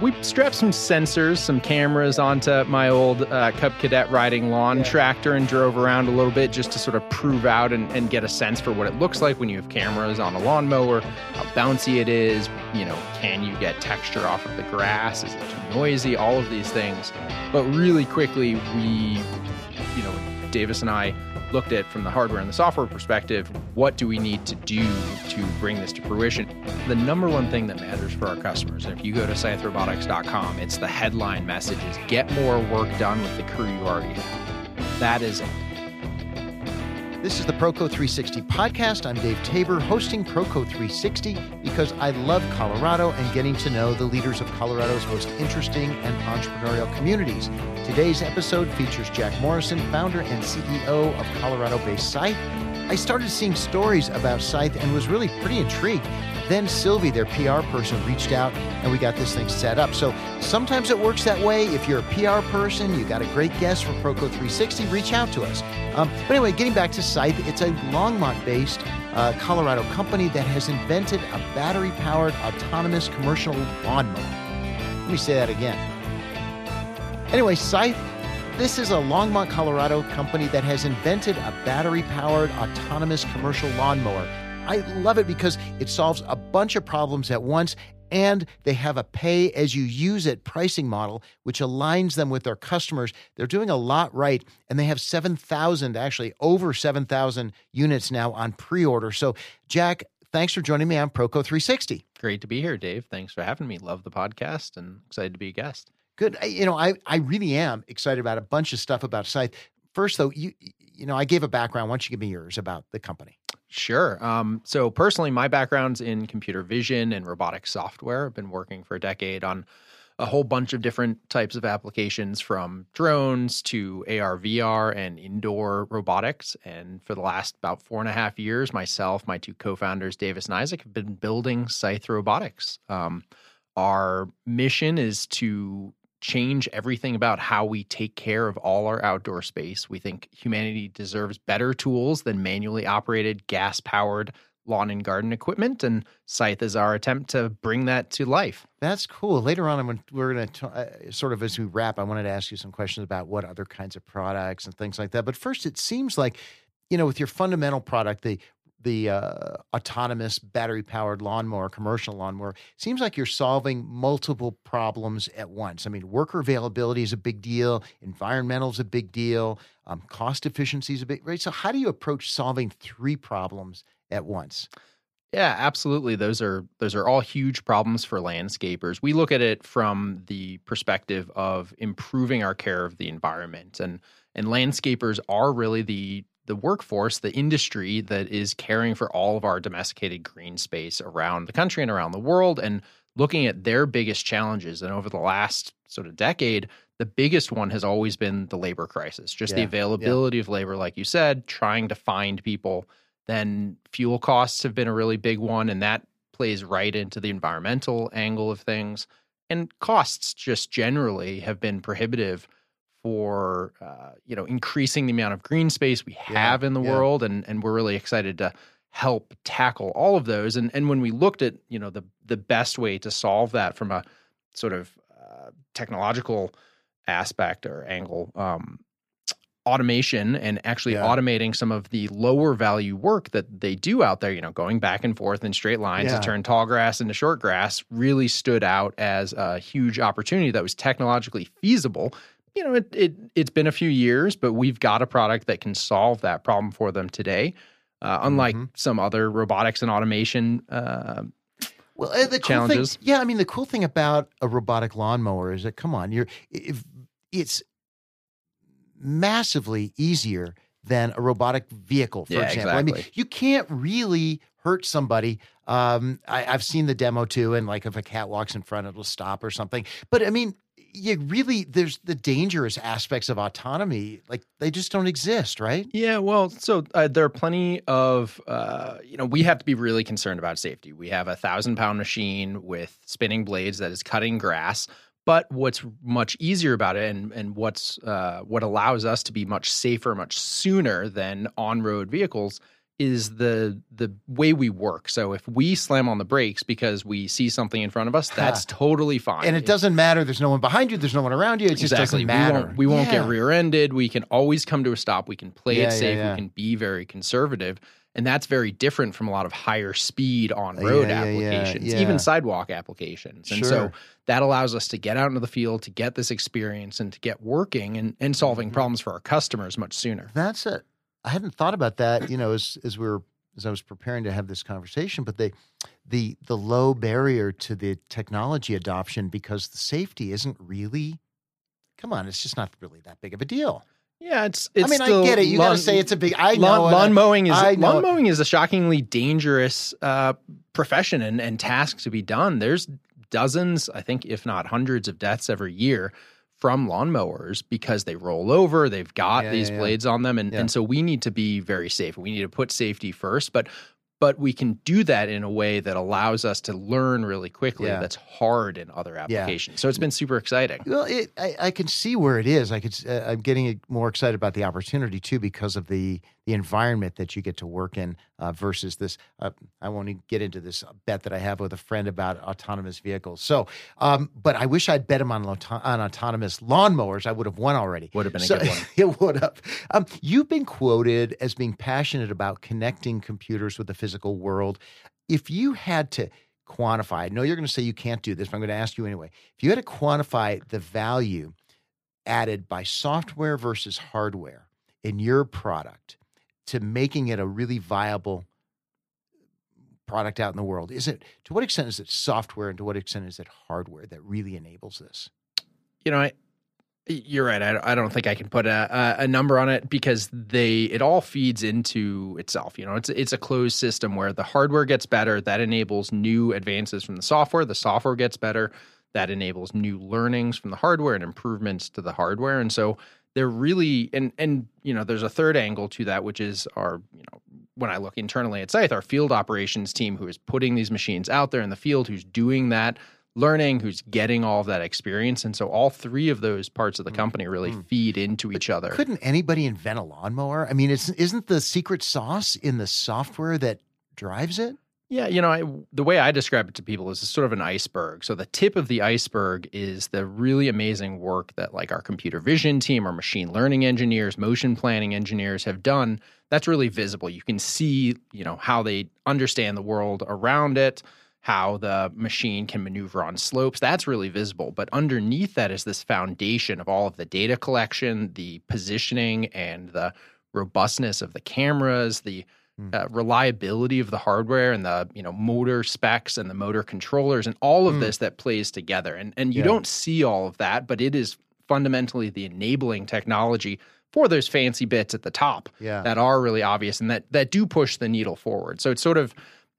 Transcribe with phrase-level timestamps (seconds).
[0.00, 4.84] we strapped some sensors, some cameras onto my old uh, Cub Cadet riding lawn yeah.
[4.84, 8.10] tractor and drove around a little bit just to sort of prove out and, and,
[8.10, 11.00] get a sense for what it looks like when you have cameras on a lawnmower,
[11.00, 12.48] how bouncy it is.
[12.74, 15.24] You know, can you get texture off of the grass?
[15.24, 16.16] Is it too noisy?
[16.16, 17.12] All of these things.
[17.52, 19.20] But really quickly, we,
[19.96, 20.14] you know,
[20.50, 21.14] Davis and I
[21.52, 24.86] looked at from the hardware and the software perspective, what do we need to do
[25.28, 26.48] to bring this to fruition?
[26.88, 30.58] The number one thing that matters for our customers, and if you go to scytherobotics.com,
[30.58, 34.98] it's the headline messages get more work done with the crew you already have.
[35.00, 35.48] That is it.
[37.24, 39.06] This is the Proco 360 podcast.
[39.06, 44.04] I'm Dave Tabor, hosting Proco 360 because I love Colorado and getting to know the
[44.04, 47.48] leaders of Colorado's most interesting and entrepreneurial communities.
[47.86, 52.36] Today's episode features Jack Morrison, founder and CEO of Colorado based Scythe.
[52.88, 56.04] I started seeing stories about Scythe and was really pretty intrigued.
[56.48, 59.94] Then Sylvie, their PR person, reached out and we got this thing set up.
[59.94, 61.64] So sometimes it works that way.
[61.66, 65.32] If you're a PR person, you got a great guest for Proco 360, reach out
[65.32, 65.62] to us.
[65.94, 68.80] Um, but anyway, getting back to Scythe, it's a Longmont based
[69.14, 75.00] uh, Colorado company that has invented a battery powered autonomous commercial lawnmower.
[75.02, 75.78] Let me say that again.
[77.32, 77.96] Anyway, Scythe
[78.56, 84.28] this is a Longmont, Colorado company that has invented a battery powered autonomous commercial lawnmower.
[84.68, 87.74] I love it because it solves a bunch of problems at once
[88.12, 92.44] and they have a pay as you use it pricing model which aligns them with
[92.44, 93.12] their customers.
[93.34, 98.52] They're doing a lot right and they have 7000 actually over 7000 units now on
[98.52, 99.10] pre-order.
[99.10, 99.34] So
[99.68, 103.06] jack thanks for joining me on proco 360 great to be here dave.
[103.06, 103.78] Thanks for having me.
[103.78, 107.54] Love the podcast and excited to be a guest good you know i, I really
[107.56, 109.54] am excited about a bunch of stuff about scythe
[109.94, 112.58] first though you you know i gave a background why don't you give me yours
[112.58, 113.38] about the company
[113.76, 114.24] Sure.
[114.24, 118.26] Um, so personally, my background's in computer vision and robotic software.
[118.26, 119.66] I've been working for a decade on
[120.20, 125.88] a whole bunch of different types of applications from drones to AR, VR, and indoor
[125.90, 126.56] robotics.
[126.64, 130.16] And for the last about four and a half years, myself, my two co founders,
[130.16, 132.78] Davis and Isaac, have been building Scythe Robotics.
[132.88, 133.24] Um,
[133.76, 135.92] our mission is to
[136.24, 139.90] change everything about how we take care of all our outdoor space.
[139.90, 144.32] We think humanity deserves better tools than manually operated, gas powered
[144.64, 145.84] lawn and garden equipment.
[145.84, 148.66] And Scythe is our attempt to bring that to life.
[148.80, 149.42] That's cool.
[149.42, 152.30] Later on, I'm, we're going to uh, sort of as we wrap, I wanted to
[152.30, 155.26] ask you some questions about what other kinds of products and things like that.
[155.26, 156.38] But first, it seems like
[156.90, 158.38] you know, with your fundamental product, the
[158.84, 165.50] the uh, autonomous battery powered lawnmower, commercial lawnmower, seems like you're solving multiple problems at
[165.50, 165.86] once.
[165.86, 170.46] I mean, worker availability is a big deal, environmental is a big deal, um, cost
[170.46, 171.40] efficiency is a big right.
[171.40, 174.68] So, how do you approach solving three problems at once?
[175.34, 176.14] Yeah, absolutely.
[176.14, 179.02] Those are those are all huge problems for landscapers.
[179.02, 183.98] We look at it from the perspective of improving our care of the environment and
[184.36, 189.44] and landscapers are really the the workforce, the industry that is caring for all of
[189.44, 192.82] our domesticated green space around the country and around the world and
[193.16, 194.82] looking at their biggest challenges.
[194.82, 196.68] And over the last sort of decade,
[196.98, 200.42] the biggest one has always been the labor crisis, just yeah, the availability yeah.
[200.42, 202.86] of labor, like you said, trying to find people.
[203.26, 207.30] Then fuel costs have been a really big one, and that plays right into the
[207.30, 209.06] environmental angle of things.
[209.50, 212.48] And costs just generally have been prohibitive
[213.04, 216.80] for uh, you know increasing the amount of green space we have yeah, in the
[216.80, 216.90] yeah.
[216.90, 218.52] world, and and we're really excited to
[218.88, 220.56] help tackle all of those.
[220.56, 223.76] And and when we looked at you know the the best way to solve that
[223.76, 224.02] from a
[224.54, 226.50] sort of uh, technological
[227.06, 228.80] aspect or angle, um,
[229.66, 231.04] automation and actually yeah.
[231.04, 234.78] automating some of the lower value work that they do out there, you know, going
[234.78, 236.18] back and forth in straight lines yeah.
[236.18, 240.62] to turn tall grass into short grass really stood out as a huge opportunity that
[240.62, 242.14] was technologically feasible
[242.54, 245.60] you know, it, it it's been a few years, but we've got a product that
[245.60, 247.54] can solve that problem for them today.
[248.02, 248.64] Uh, unlike mm-hmm.
[248.74, 251.22] some other robotics and automation uh,
[251.94, 252.96] well, uh, the challenges.
[252.96, 255.94] Cool thing, yeah, I mean, the cool thing about a robotic lawnmower is that come
[255.94, 256.84] on, you're if
[257.32, 257.62] it's
[258.98, 262.70] massively easier than a robotic vehicle, for yeah, example.
[262.70, 262.92] Exactly.
[262.92, 265.38] I mean, you can't really hurt somebody.
[265.66, 268.86] Um, I, have seen the demo too, and like if a cat walks in front,
[268.86, 269.86] it'll stop or something.
[270.10, 270.54] But I mean,
[270.94, 275.86] you really there's the dangerous aspects of autonomy like they just don't exist right?
[275.92, 279.74] Yeah well so uh, there are plenty of uh, you know we have to be
[279.74, 280.92] really concerned about safety.
[280.92, 284.86] We have a thousand pound machine with spinning blades that is cutting grass
[285.26, 289.44] but what's much easier about it and, and what's uh, what allows us to be
[289.44, 292.60] much safer much sooner than on-road vehicles
[292.98, 295.08] is the the way we work.
[295.08, 298.28] So if we slam on the brakes because we see something in front of us,
[298.30, 299.46] that's totally fine.
[299.46, 300.22] And it doesn't matter.
[300.22, 300.96] There's no one behind you.
[300.96, 301.68] There's no one around you.
[301.68, 302.54] It just doesn't matter.
[302.58, 303.20] We won't, we won't Yeah.
[303.22, 303.92] get rear-ended.
[303.92, 305.28] We can always come to a stop.
[305.28, 306.16] We can play Yeah, it safe.
[306.16, 306.30] yeah.
[306.34, 307.78] We can be very conservative.
[308.16, 312.70] And that's very different from a lot of higher speed on road applications, even sidewalk
[312.70, 313.50] applications.
[313.50, 313.68] And Sure.
[313.68, 313.90] so
[314.26, 317.18] that allows us to get out into the field, to get this experience and to
[317.18, 318.74] get working and, and solving Mm-hmm.
[318.74, 320.30] problems for our customers much sooner.
[320.32, 320.82] That's it.
[321.24, 323.22] I hadn't thought about that, you know, as as we were
[323.56, 325.52] as I was preparing to have this conversation, but the
[326.06, 331.18] the the low barrier to the technology adoption because the safety isn't really
[331.96, 333.84] come on, it's just not really that big of a deal.
[334.20, 335.46] Yeah, it's it's I mean, I get it.
[335.46, 338.02] You got to say it's a big I know lawn, lawn mowing is I lawn
[338.02, 340.34] mowing is a shockingly dangerous uh,
[340.72, 342.58] profession and, and task to be done.
[342.58, 342.88] There's
[343.30, 346.12] dozens, I think, if not hundreds of deaths every year
[346.64, 349.80] from lawnmowers because they roll over, they've got Yeah, these yeah, yeah.
[349.82, 350.60] blades on them, and, Yeah.
[350.60, 352.16] and so we need to be very safe.
[352.16, 353.68] We need to put safety first, but
[354.18, 357.88] but we can do that in a way that allows us to learn really quickly.
[357.88, 358.00] Yeah.
[358.00, 359.78] That's hard in other applications.
[359.80, 360.80] So it's been super exciting.
[360.86, 362.72] Well, it, I, I can see where it is.
[362.72, 362.96] I could.
[363.06, 367.34] Uh, I'm getting more excited about the opportunity too because of the the environment that
[367.34, 369.16] you get to work in uh, versus this.
[369.40, 369.50] Uh,
[369.80, 373.40] I won't get into this bet that I have with a friend about autonomous vehicles.
[373.40, 373.66] So,
[373.98, 377.26] um, but I wish I'd bet him on auto- on autonomous lawnmowers.
[377.26, 378.10] I would have won already.
[378.14, 378.78] Would have been a So- good one.
[378.96, 379.54] it would have.
[379.92, 384.78] Um, you've been quoted as being passionate about connecting computers with the physical world.
[385.28, 386.28] If you had to
[386.68, 388.74] quantify, I know you're going to say you can't do this, but I'm going to
[388.74, 389.30] ask you anyway.
[389.56, 391.54] If you had to quantify the value
[392.26, 394.66] added by software versus hardware
[395.02, 396.16] in your product
[396.66, 398.44] to making it a really viable
[400.06, 402.84] product out in the world, is it to what extent is it software and to
[402.84, 405.30] what extent is it hardware that really enables this?
[406.04, 406.32] you know, I,
[407.06, 407.60] you're right.
[407.60, 411.02] I, I don't think I can put a, a, number on it because they it
[411.02, 412.78] all feeds into itself.
[412.78, 416.52] You know, it's it's a closed system where the hardware gets better, that enables new
[416.52, 417.64] advances from the software.
[417.64, 418.72] The software gets better,
[419.12, 422.60] that enables new learnings from the hardware and improvements to the hardware.
[422.60, 422.96] And so
[423.34, 427.00] they're really and and you know, there's a third angle to that, which is our
[427.12, 427.40] you know
[427.76, 431.28] when I look internally at Scythe, our field operations team who is putting these machines
[431.28, 432.98] out there in the field, who's doing that
[433.36, 435.44] learning, who's getting all of that experience.
[435.44, 437.16] And so all three of those parts of the mm.
[437.16, 437.84] company really mm.
[437.86, 438.90] feed into each other.
[438.90, 440.68] Couldn't anybody invent a lawnmower?
[440.68, 443.80] I mean, it's isn't the secret sauce in the software that
[444.14, 444.76] drives it?
[445.10, 445.62] Yeah, you know, I,
[445.92, 448.24] the way I describe it to people is it's sort of an iceberg.
[448.24, 452.40] So the tip of the iceberg is the really amazing work that like our computer
[452.40, 456.20] vision team, our machine learning engineers, motion planning engineers have done.
[456.50, 457.28] That's really visible.
[457.28, 461.02] You can see, you know, how they understand the world around it,
[461.40, 463.80] how the machine can maneuver on slopes.
[463.80, 464.70] That's really visible.
[464.70, 469.90] But underneath that is this foundation of all of the data collection, the positioning, and
[469.90, 470.14] the
[470.54, 472.46] robustness of the cameras, the
[472.92, 477.46] uh, reliability of the hardware and the you know motor specs and the motor controllers
[477.46, 478.00] and all of Mm.
[478.00, 479.66] this that plays together and and you Yeah.
[479.66, 481.36] don't see all of that but it is
[481.68, 483.78] fundamentally the enabling technology
[484.12, 486.02] for those fancy bits at the top Yeah.
[486.02, 489.18] that are really obvious and that that do push the needle forward so it's sort
[489.18, 489.34] of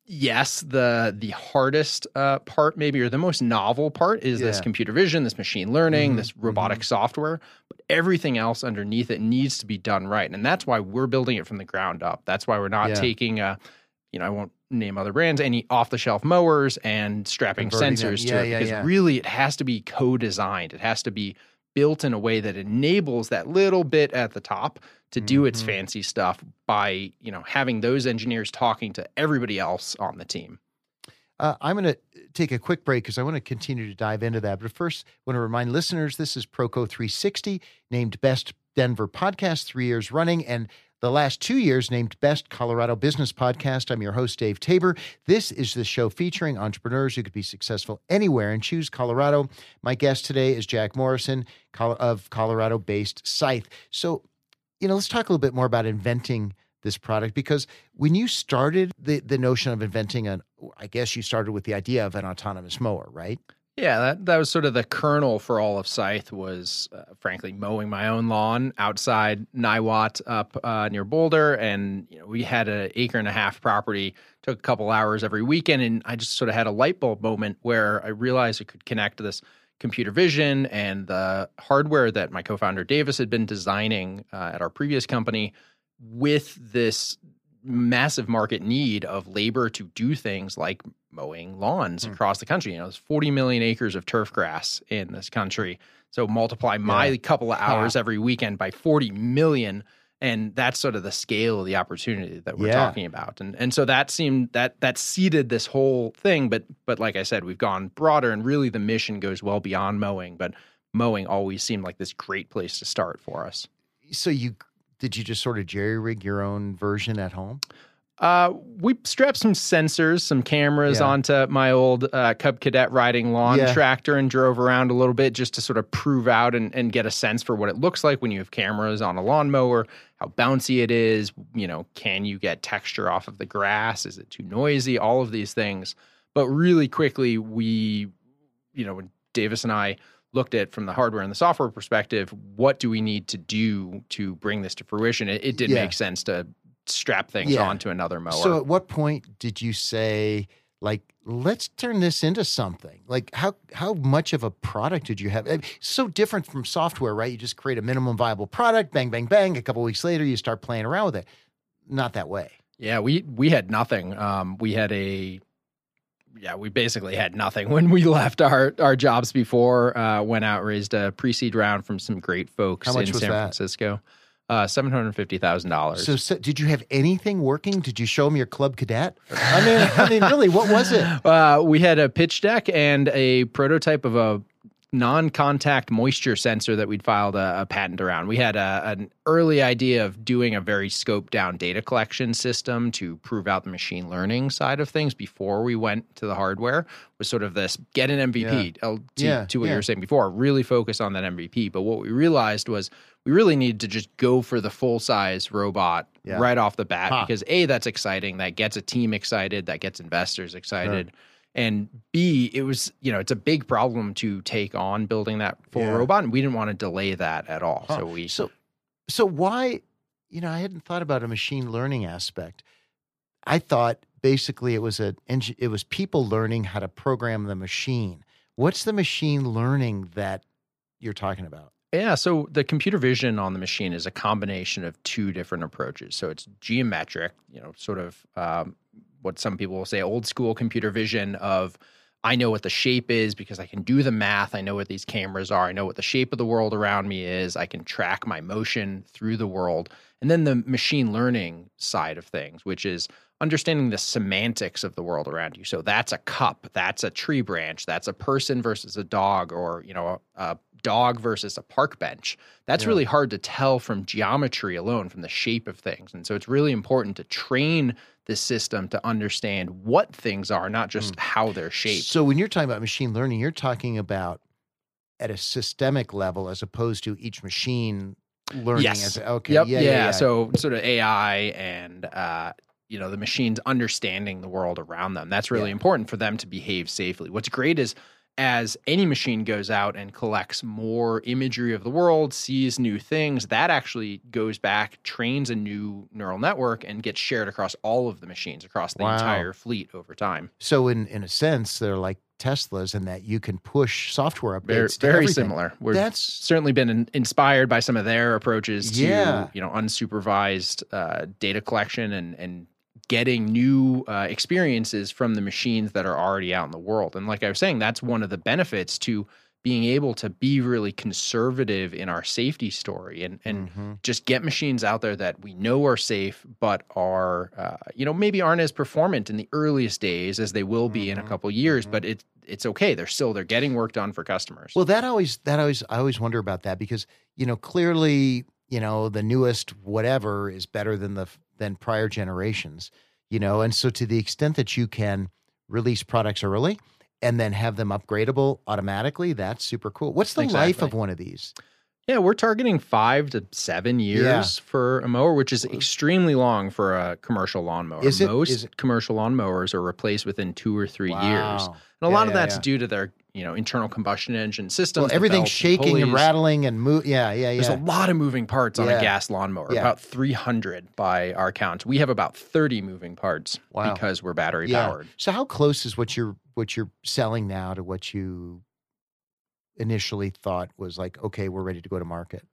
[0.07, 4.91] yes the the hardest uh, part maybe or the most novel part is this computer
[4.91, 9.65] vision this machine learning Mhm, this robotic software but everything else underneath it needs to
[9.65, 10.31] be done right.
[10.31, 12.21] And that's why we're building it from the ground up.
[12.25, 12.95] That's why we're not Yeah.
[12.95, 13.57] taking a
[14.11, 17.95] you know i won't name other brands any off the shelf mowers and strapping Converting
[17.97, 20.73] sensors Yeah, to it yeah, because really it has to be co-designed.
[20.73, 21.35] It has to be
[21.75, 24.79] built in a way that enables that little bit at the top
[25.11, 25.65] to do its Mhm.
[25.65, 30.59] fancy stuff by you know having those engineers talking to everybody else on the team
[31.39, 31.97] Uh, I'm going to
[32.33, 34.59] take a quick break because I want to continue to dive into that.
[34.59, 37.61] But first, I want to remind listeners this is Proco 360,
[37.91, 40.67] named Best Denver Podcast three years running, and
[41.01, 43.91] the last two years named Best Colorado Business Podcast.
[43.91, 44.95] I'm your host, Dave Tabor.
[45.27, 49.49] This is the show featuring entrepreneurs who could be successful anywhere and choose Colorado.
[49.83, 51.45] My guest today is Jack Morrison
[51.77, 53.67] of Colorado based Scythe.
[53.91, 54.23] So,
[54.79, 56.53] you know, let's talk a little bit more about inventing
[56.85, 60.41] this product because when you started the, the notion of inventing an
[60.77, 63.39] I guess you started with the idea of an autonomous mower, right?
[63.77, 67.51] Yeah, that, that was sort of the kernel for all of Scythe was, uh, frankly,
[67.51, 71.55] mowing my own lawn outside Niwot up uh, near Boulder.
[71.55, 75.25] And, you know, we had an acre and a half property, took a couple hours
[75.25, 75.81] every weekend.
[75.81, 78.85] And I just sort of had a light bulb moment where I realized I could
[78.85, 79.41] connect to this
[79.81, 84.69] computer vision and the hardware that my co-founder Davis had been designing uh, at our
[84.69, 85.51] previous company
[86.11, 87.17] with this
[87.63, 92.11] massive market need of labor to do things like mowing lawns Hmm.
[92.13, 92.73] across the country.
[92.73, 95.79] You know, there's 40 million acres of turf grass in this country.
[96.11, 97.17] So multiply my Yeah.
[97.17, 99.83] couple of hours every weekend by 40 million
[100.21, 102.85] and that's sort of the scale of the opportunity that we're Yeah.
[102.85, 106.99] talking about and and so that seemed that that seeded this whole thing but but
[107.01, 110.53] like i said we've gone broader and really the mission goes well beyond mowing but
[110.93, 113.67] mowing always seemed like this great place to start for us
[114.13, 114.55] So you
[114.99, 117.59] did you just sort of jerry rig your own version at home?
[118.17, 121.07] Uh, we strapped some sensors, some cameras Yeah.
[121.07, 123.73] onto my old uh, Cub Cadet riding lawn Yeah.
[123.73, 126.93] tractor and drove around a little bit just to sort of prove out and, and
[126.93, 129.85] get a sense for what it looks like when you have cameras on a lawnmower,
[130.15, 131.33] how bouncy it is.
[131.53, 134.05] You know, can you get texture off of the grass?
[134.05, 134.97] Is it too noisy?
[134.97, 135.93] All of these things.
[136.33, 138.07] But really quickly, we,
[138.73, 139.97] you know, when Davis and I
[140.35, 144.03] looked at from the hardware and the software perspective, what do we need to do
[144.09, 145.27] to bring this to fruition?
[145.29, 145.83] It, it did Yeah.
[145.83, 146.45] make sense to
[146.85, 147.63] strap things Yeah.
[147.67, 148.33] onto another mower.
[148.33, 150.47] So at what point did you say
[150.81, 153.01] like let's turn this into something?
[153.07, 155.47] Like how how much of a product did you have?
[155.47, 157.31] Eh, So different from software, right?
[157.31, 160.37] You just create a minimum viable product, bang bang bang, a couple weeks later you
[160.37, 161.27] start playing around with it.
[161.89, 162.51] Not that way.
[162.77, 164.15] yeah, we we had nothing.
[164.17, 165.39] Um, we had a
[166.39, 169.97] yeah, we basically had nothing when we left our our jobs before.
[169.97, 173.41] Uh, went out raised a pre seed round from some great folks in San that?
[173.55, 173.99] Francisco.
[174.47, 176.05] Uh, seven hundred fifty thousand dollars.
[176.05, 177.79] So, so did you have anything working?
[177.79, 179.17] Did you show them your club cadet?
[179.31, 181.05] I mean, I mean, really, what was it?
[181.25, 184.41] Uh, we had a pitch deck and a prototype of a
[184.97, 188.27] non-contact moisture sensor that we'd filed a, a patent around.
[188.27, 192.91] We had a, an early idea of doing a very scoped down data collection system
[192.93, 196.85] to prove out the machine learning side of things before we went to the hardware.
[197.17, 199.71] Was sort of this get an MVP uh, to, Yeah, to what yeah.
[199.73, 200.29] you were saying before.
[200.29, 201.71] Really focus on that MVP.
[201.71, 202.89] But what we realized was
[203.25, 206.37] we really needed to just go for the full size robot Yeah.
[206.39, 207.25] right off the bat Huh.
[207.25, 211.11] because a that's exciting that gets a team excited that gets investors excited
[211.55, 215.57] and b it was you know it's a big problem to take on building that
[215.71, 215.95] full Yeah.
[215.95, 217.99] robot and we didn't want to delay that at all Huh.
[217.99, 218.51] so we So,
[219.07, 219.81] so why?
[220.29, 222.63] You know, I hadn't thought about a machine learning aspect.
[223.45, 225.15] I thought basically it was a
[225.57, 228.23] it was people learning how to program the machine.
[228.55, 230.43] What's the machine learning that
[230.99, 231.71] you're talking about?
[231.93, 236.15] Yeah, so the computer vision on the machine is a combination of two different approaches.
[236.15, 238.75] So it's geometric, you know, sort of um,
[239.25, 241.77] what some people will say old school computer vision of
[242.23, 244.55] I know what the shape is because I can do the math.
[244.55, 245.65] I know what these cameras are.
[245.65, 247.55] I know what the shape of the world around me is.
[247.55, 249.89] I can track my motion through the world.
[250.21, 253.07] And then the machine learning side of things, which is
[253.41, 255.63] understanding the semantics of the world around you.
[255.65, 259.83] So that's a cup, that's a tree branch, that's a person versus a dog, or
[259.85, 262.37] you know, a, a dog versus a park bench.
[262.67, 262.89] That's Yeah.
[262.89, 266.13] really hard to tell from geometry alone, from the shape of things.
[266.13, 267.95] And so it's really important to train
[268.27, 272.05] the system to understand what things are, not just how they're shaped.
[272.05, 274.41] So when you're talking about machine learning, you're talking about
[275.19, 278.15] at a systemic level as opposed to each machine
[278.53, 279.17] learning Yes.
[279.17, 279.53] as okay.
[279.53, 279.67] Yep.
[279.67, 280.11] Yeah, Yeah, yeah, yeah.
[280.11, 282.53] So sort of AI and uh,
[282.89, 285.29] you know the machines understanding the world around them.
[285.29, 285.79] That's really Yeah.
[285.79, 287.29] important for them to behave safely.
[287.29, 287.95] What's great is
[288.37, 293.47] as any machine goes out and collects more imagery of the world, sees new things,
[293.47, 298.19] that actually goes back, trains a new neural network, and gets shared across all of
[298.19, 299.13] the machines across the Wow.
[299.13, 300.49] entire fleet over time.
[300.59, 304.99] So in in a sense, they're like Teslas in that you can push software updates.
[304.99, 305.71] Very, very similar.
[305.79, 309.47] We've That's- certainly been in, inspired by some of their approaches to Yeah.
[309.53, 312.67] you know unsupervised uh, data collection and and
[313.07, 317.15] getting new uh, experiences from the machines that are already out in the world.
[317.15, 319.27] And like I was saying, that's one of the benefits to
[319.63, 324.03] being able to be really conservative in our safety story and and Mhm.
[324.03, 328.13] just get machines out there that we know are safe, but are uh, you know
[328.13, 331.27] maybe aren't as performant in the earliest days as they will be in a Mhm.
[331.27, 331.87] couple years.
[331.87, 331.91] Mhm.
[331.91, 332.93] But it's it's okay.
[332.93, 334.71] They're still they're getting work done for customers.
[334.75, 338.79] Well, that always that always I always wonder about that because you know clearly you
[338.79, 341.25] know the newest whatever is better than the
[341.57, 342.91] than prior generations,
[343.29, 345.29] you know, and so to the extent that you can
[345.67, 346.79] release products early
[347.21, 350.13] and then have them upgradable automatically, that's super cool.
[350.13, 351.53] What's the life of one of these?
[352.07, 356.95] Yeah, we're targeting five to seven years for a mower, which is extremely long for
[356.95, 358.03] a commercial lawnmower.
[358.05, 361.21] Is it- Most is it- commercial lawnmowers are replaced within two or three years.
[361.63, 362.61] And a Yeah, lot of yeah, that's yeah.
[362.61, 365.05] due to their, you know, internal combustion engine systems.
[365.05, 366.13] Well, everything's shaking and pulleys.
[366.13, 367.07] rattling and move.
[367.07, 367.53] Yeah, yeah, yeah.
[367.63, 368.99] There's a lot of moving parts on Yeah.
[368.99, 369.79] a gas lawnmower, Yeah.
[369.79, 371.87] about 300 by our count.
[371.87, 373.93] We have about 30 moving parts Wow.
[373.95, 374.85] because we're battery yeah.
[374.89, 375.07] powered.
[375.17, 378.61] So how close is what you're what you're selling now to what you
[379.77, 381.21] initially thought was like?
[381.23, 382.45] Okay, we're ready to go to market.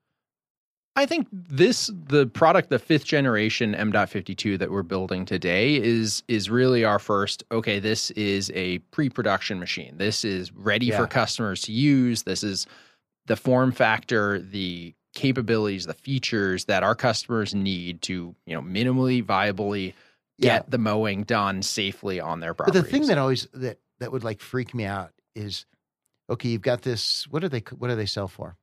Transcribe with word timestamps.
I 0.95 1.07
think 1.07 1.27
this 1.33 1.91
the 1.93 2.27
product, 2.27 2.69
the 2.69 2.79
fifth 2.79 3.07
generation 3.07 3.75
M.52 3.75 4.59
that 4.59 4.71
we're 4.71 4.83
building 4.83 5.25
today 5.25 5.77
is 5.77 6.23
is 6.29 6.51
really 6.51 6.85
our 6.85 6.99
first. 6.99 7.45
Okay, 7.51 7.79
this 7.79 8.11
is 8.11 8.51
a 8.55 8.79
pre-production 8.91 9.59
machine. 9.59 9.97
This 9.97 10.23
is 10.25 10.53
ready 10.53 10.87
Yeah. 10.87 10.99
for 10.99 11.07
customers 11.07 11.63
to 11.63 11.73
use. 11.73 12.25
This 12.25 12.43
is 12.43 12.67
the 13.27 13.37
form 13.37 13.73
factor, 13.73 14.39
the 14.41 14.95
capabilities, 15.15 15.87
the 15.87 15.95
features 15.95 16.67
that 16.67 16.83
our 16.83 16.95
customers 16.95 17.55
need 17.55 18.03
to, 18.03 18.35
you 18.47 18.55
know, 18.55 18.61
minimally 18.63 19.25
viably 19.25 19.95
get 20.41 20.65
Yeah. 20.65 20.69
the 20.69 20.79
mowing 20.79 21.23
done 21.23 21.63
safely 21.63 22.21
on 22.21 22.41
their 22.41 22.53
But 22.53 22.73
the 22.75 22.83
thing 22.83 23.07
that 23.07 23.17
always 23.17 23.47
that 23.55 23.79
that 24.01 24.13
would 24.13 24.25
like 24.25 24.41
freak 24.41 24.75
me 24.75 24.85
out 24.85 25.13
is, 25.35 25.65
okay, 26.31 26.49
you've 26.49 26.63
got 26.63 26.83
this. 26.83 27.27
What 27.29 27.41
do 27.41 27.49
they 27.49 27.63
what 27.79 27.89
do 27.89 27.97
they 27.97 28.07
sell 28.07 28.29
for? 28.29 28.57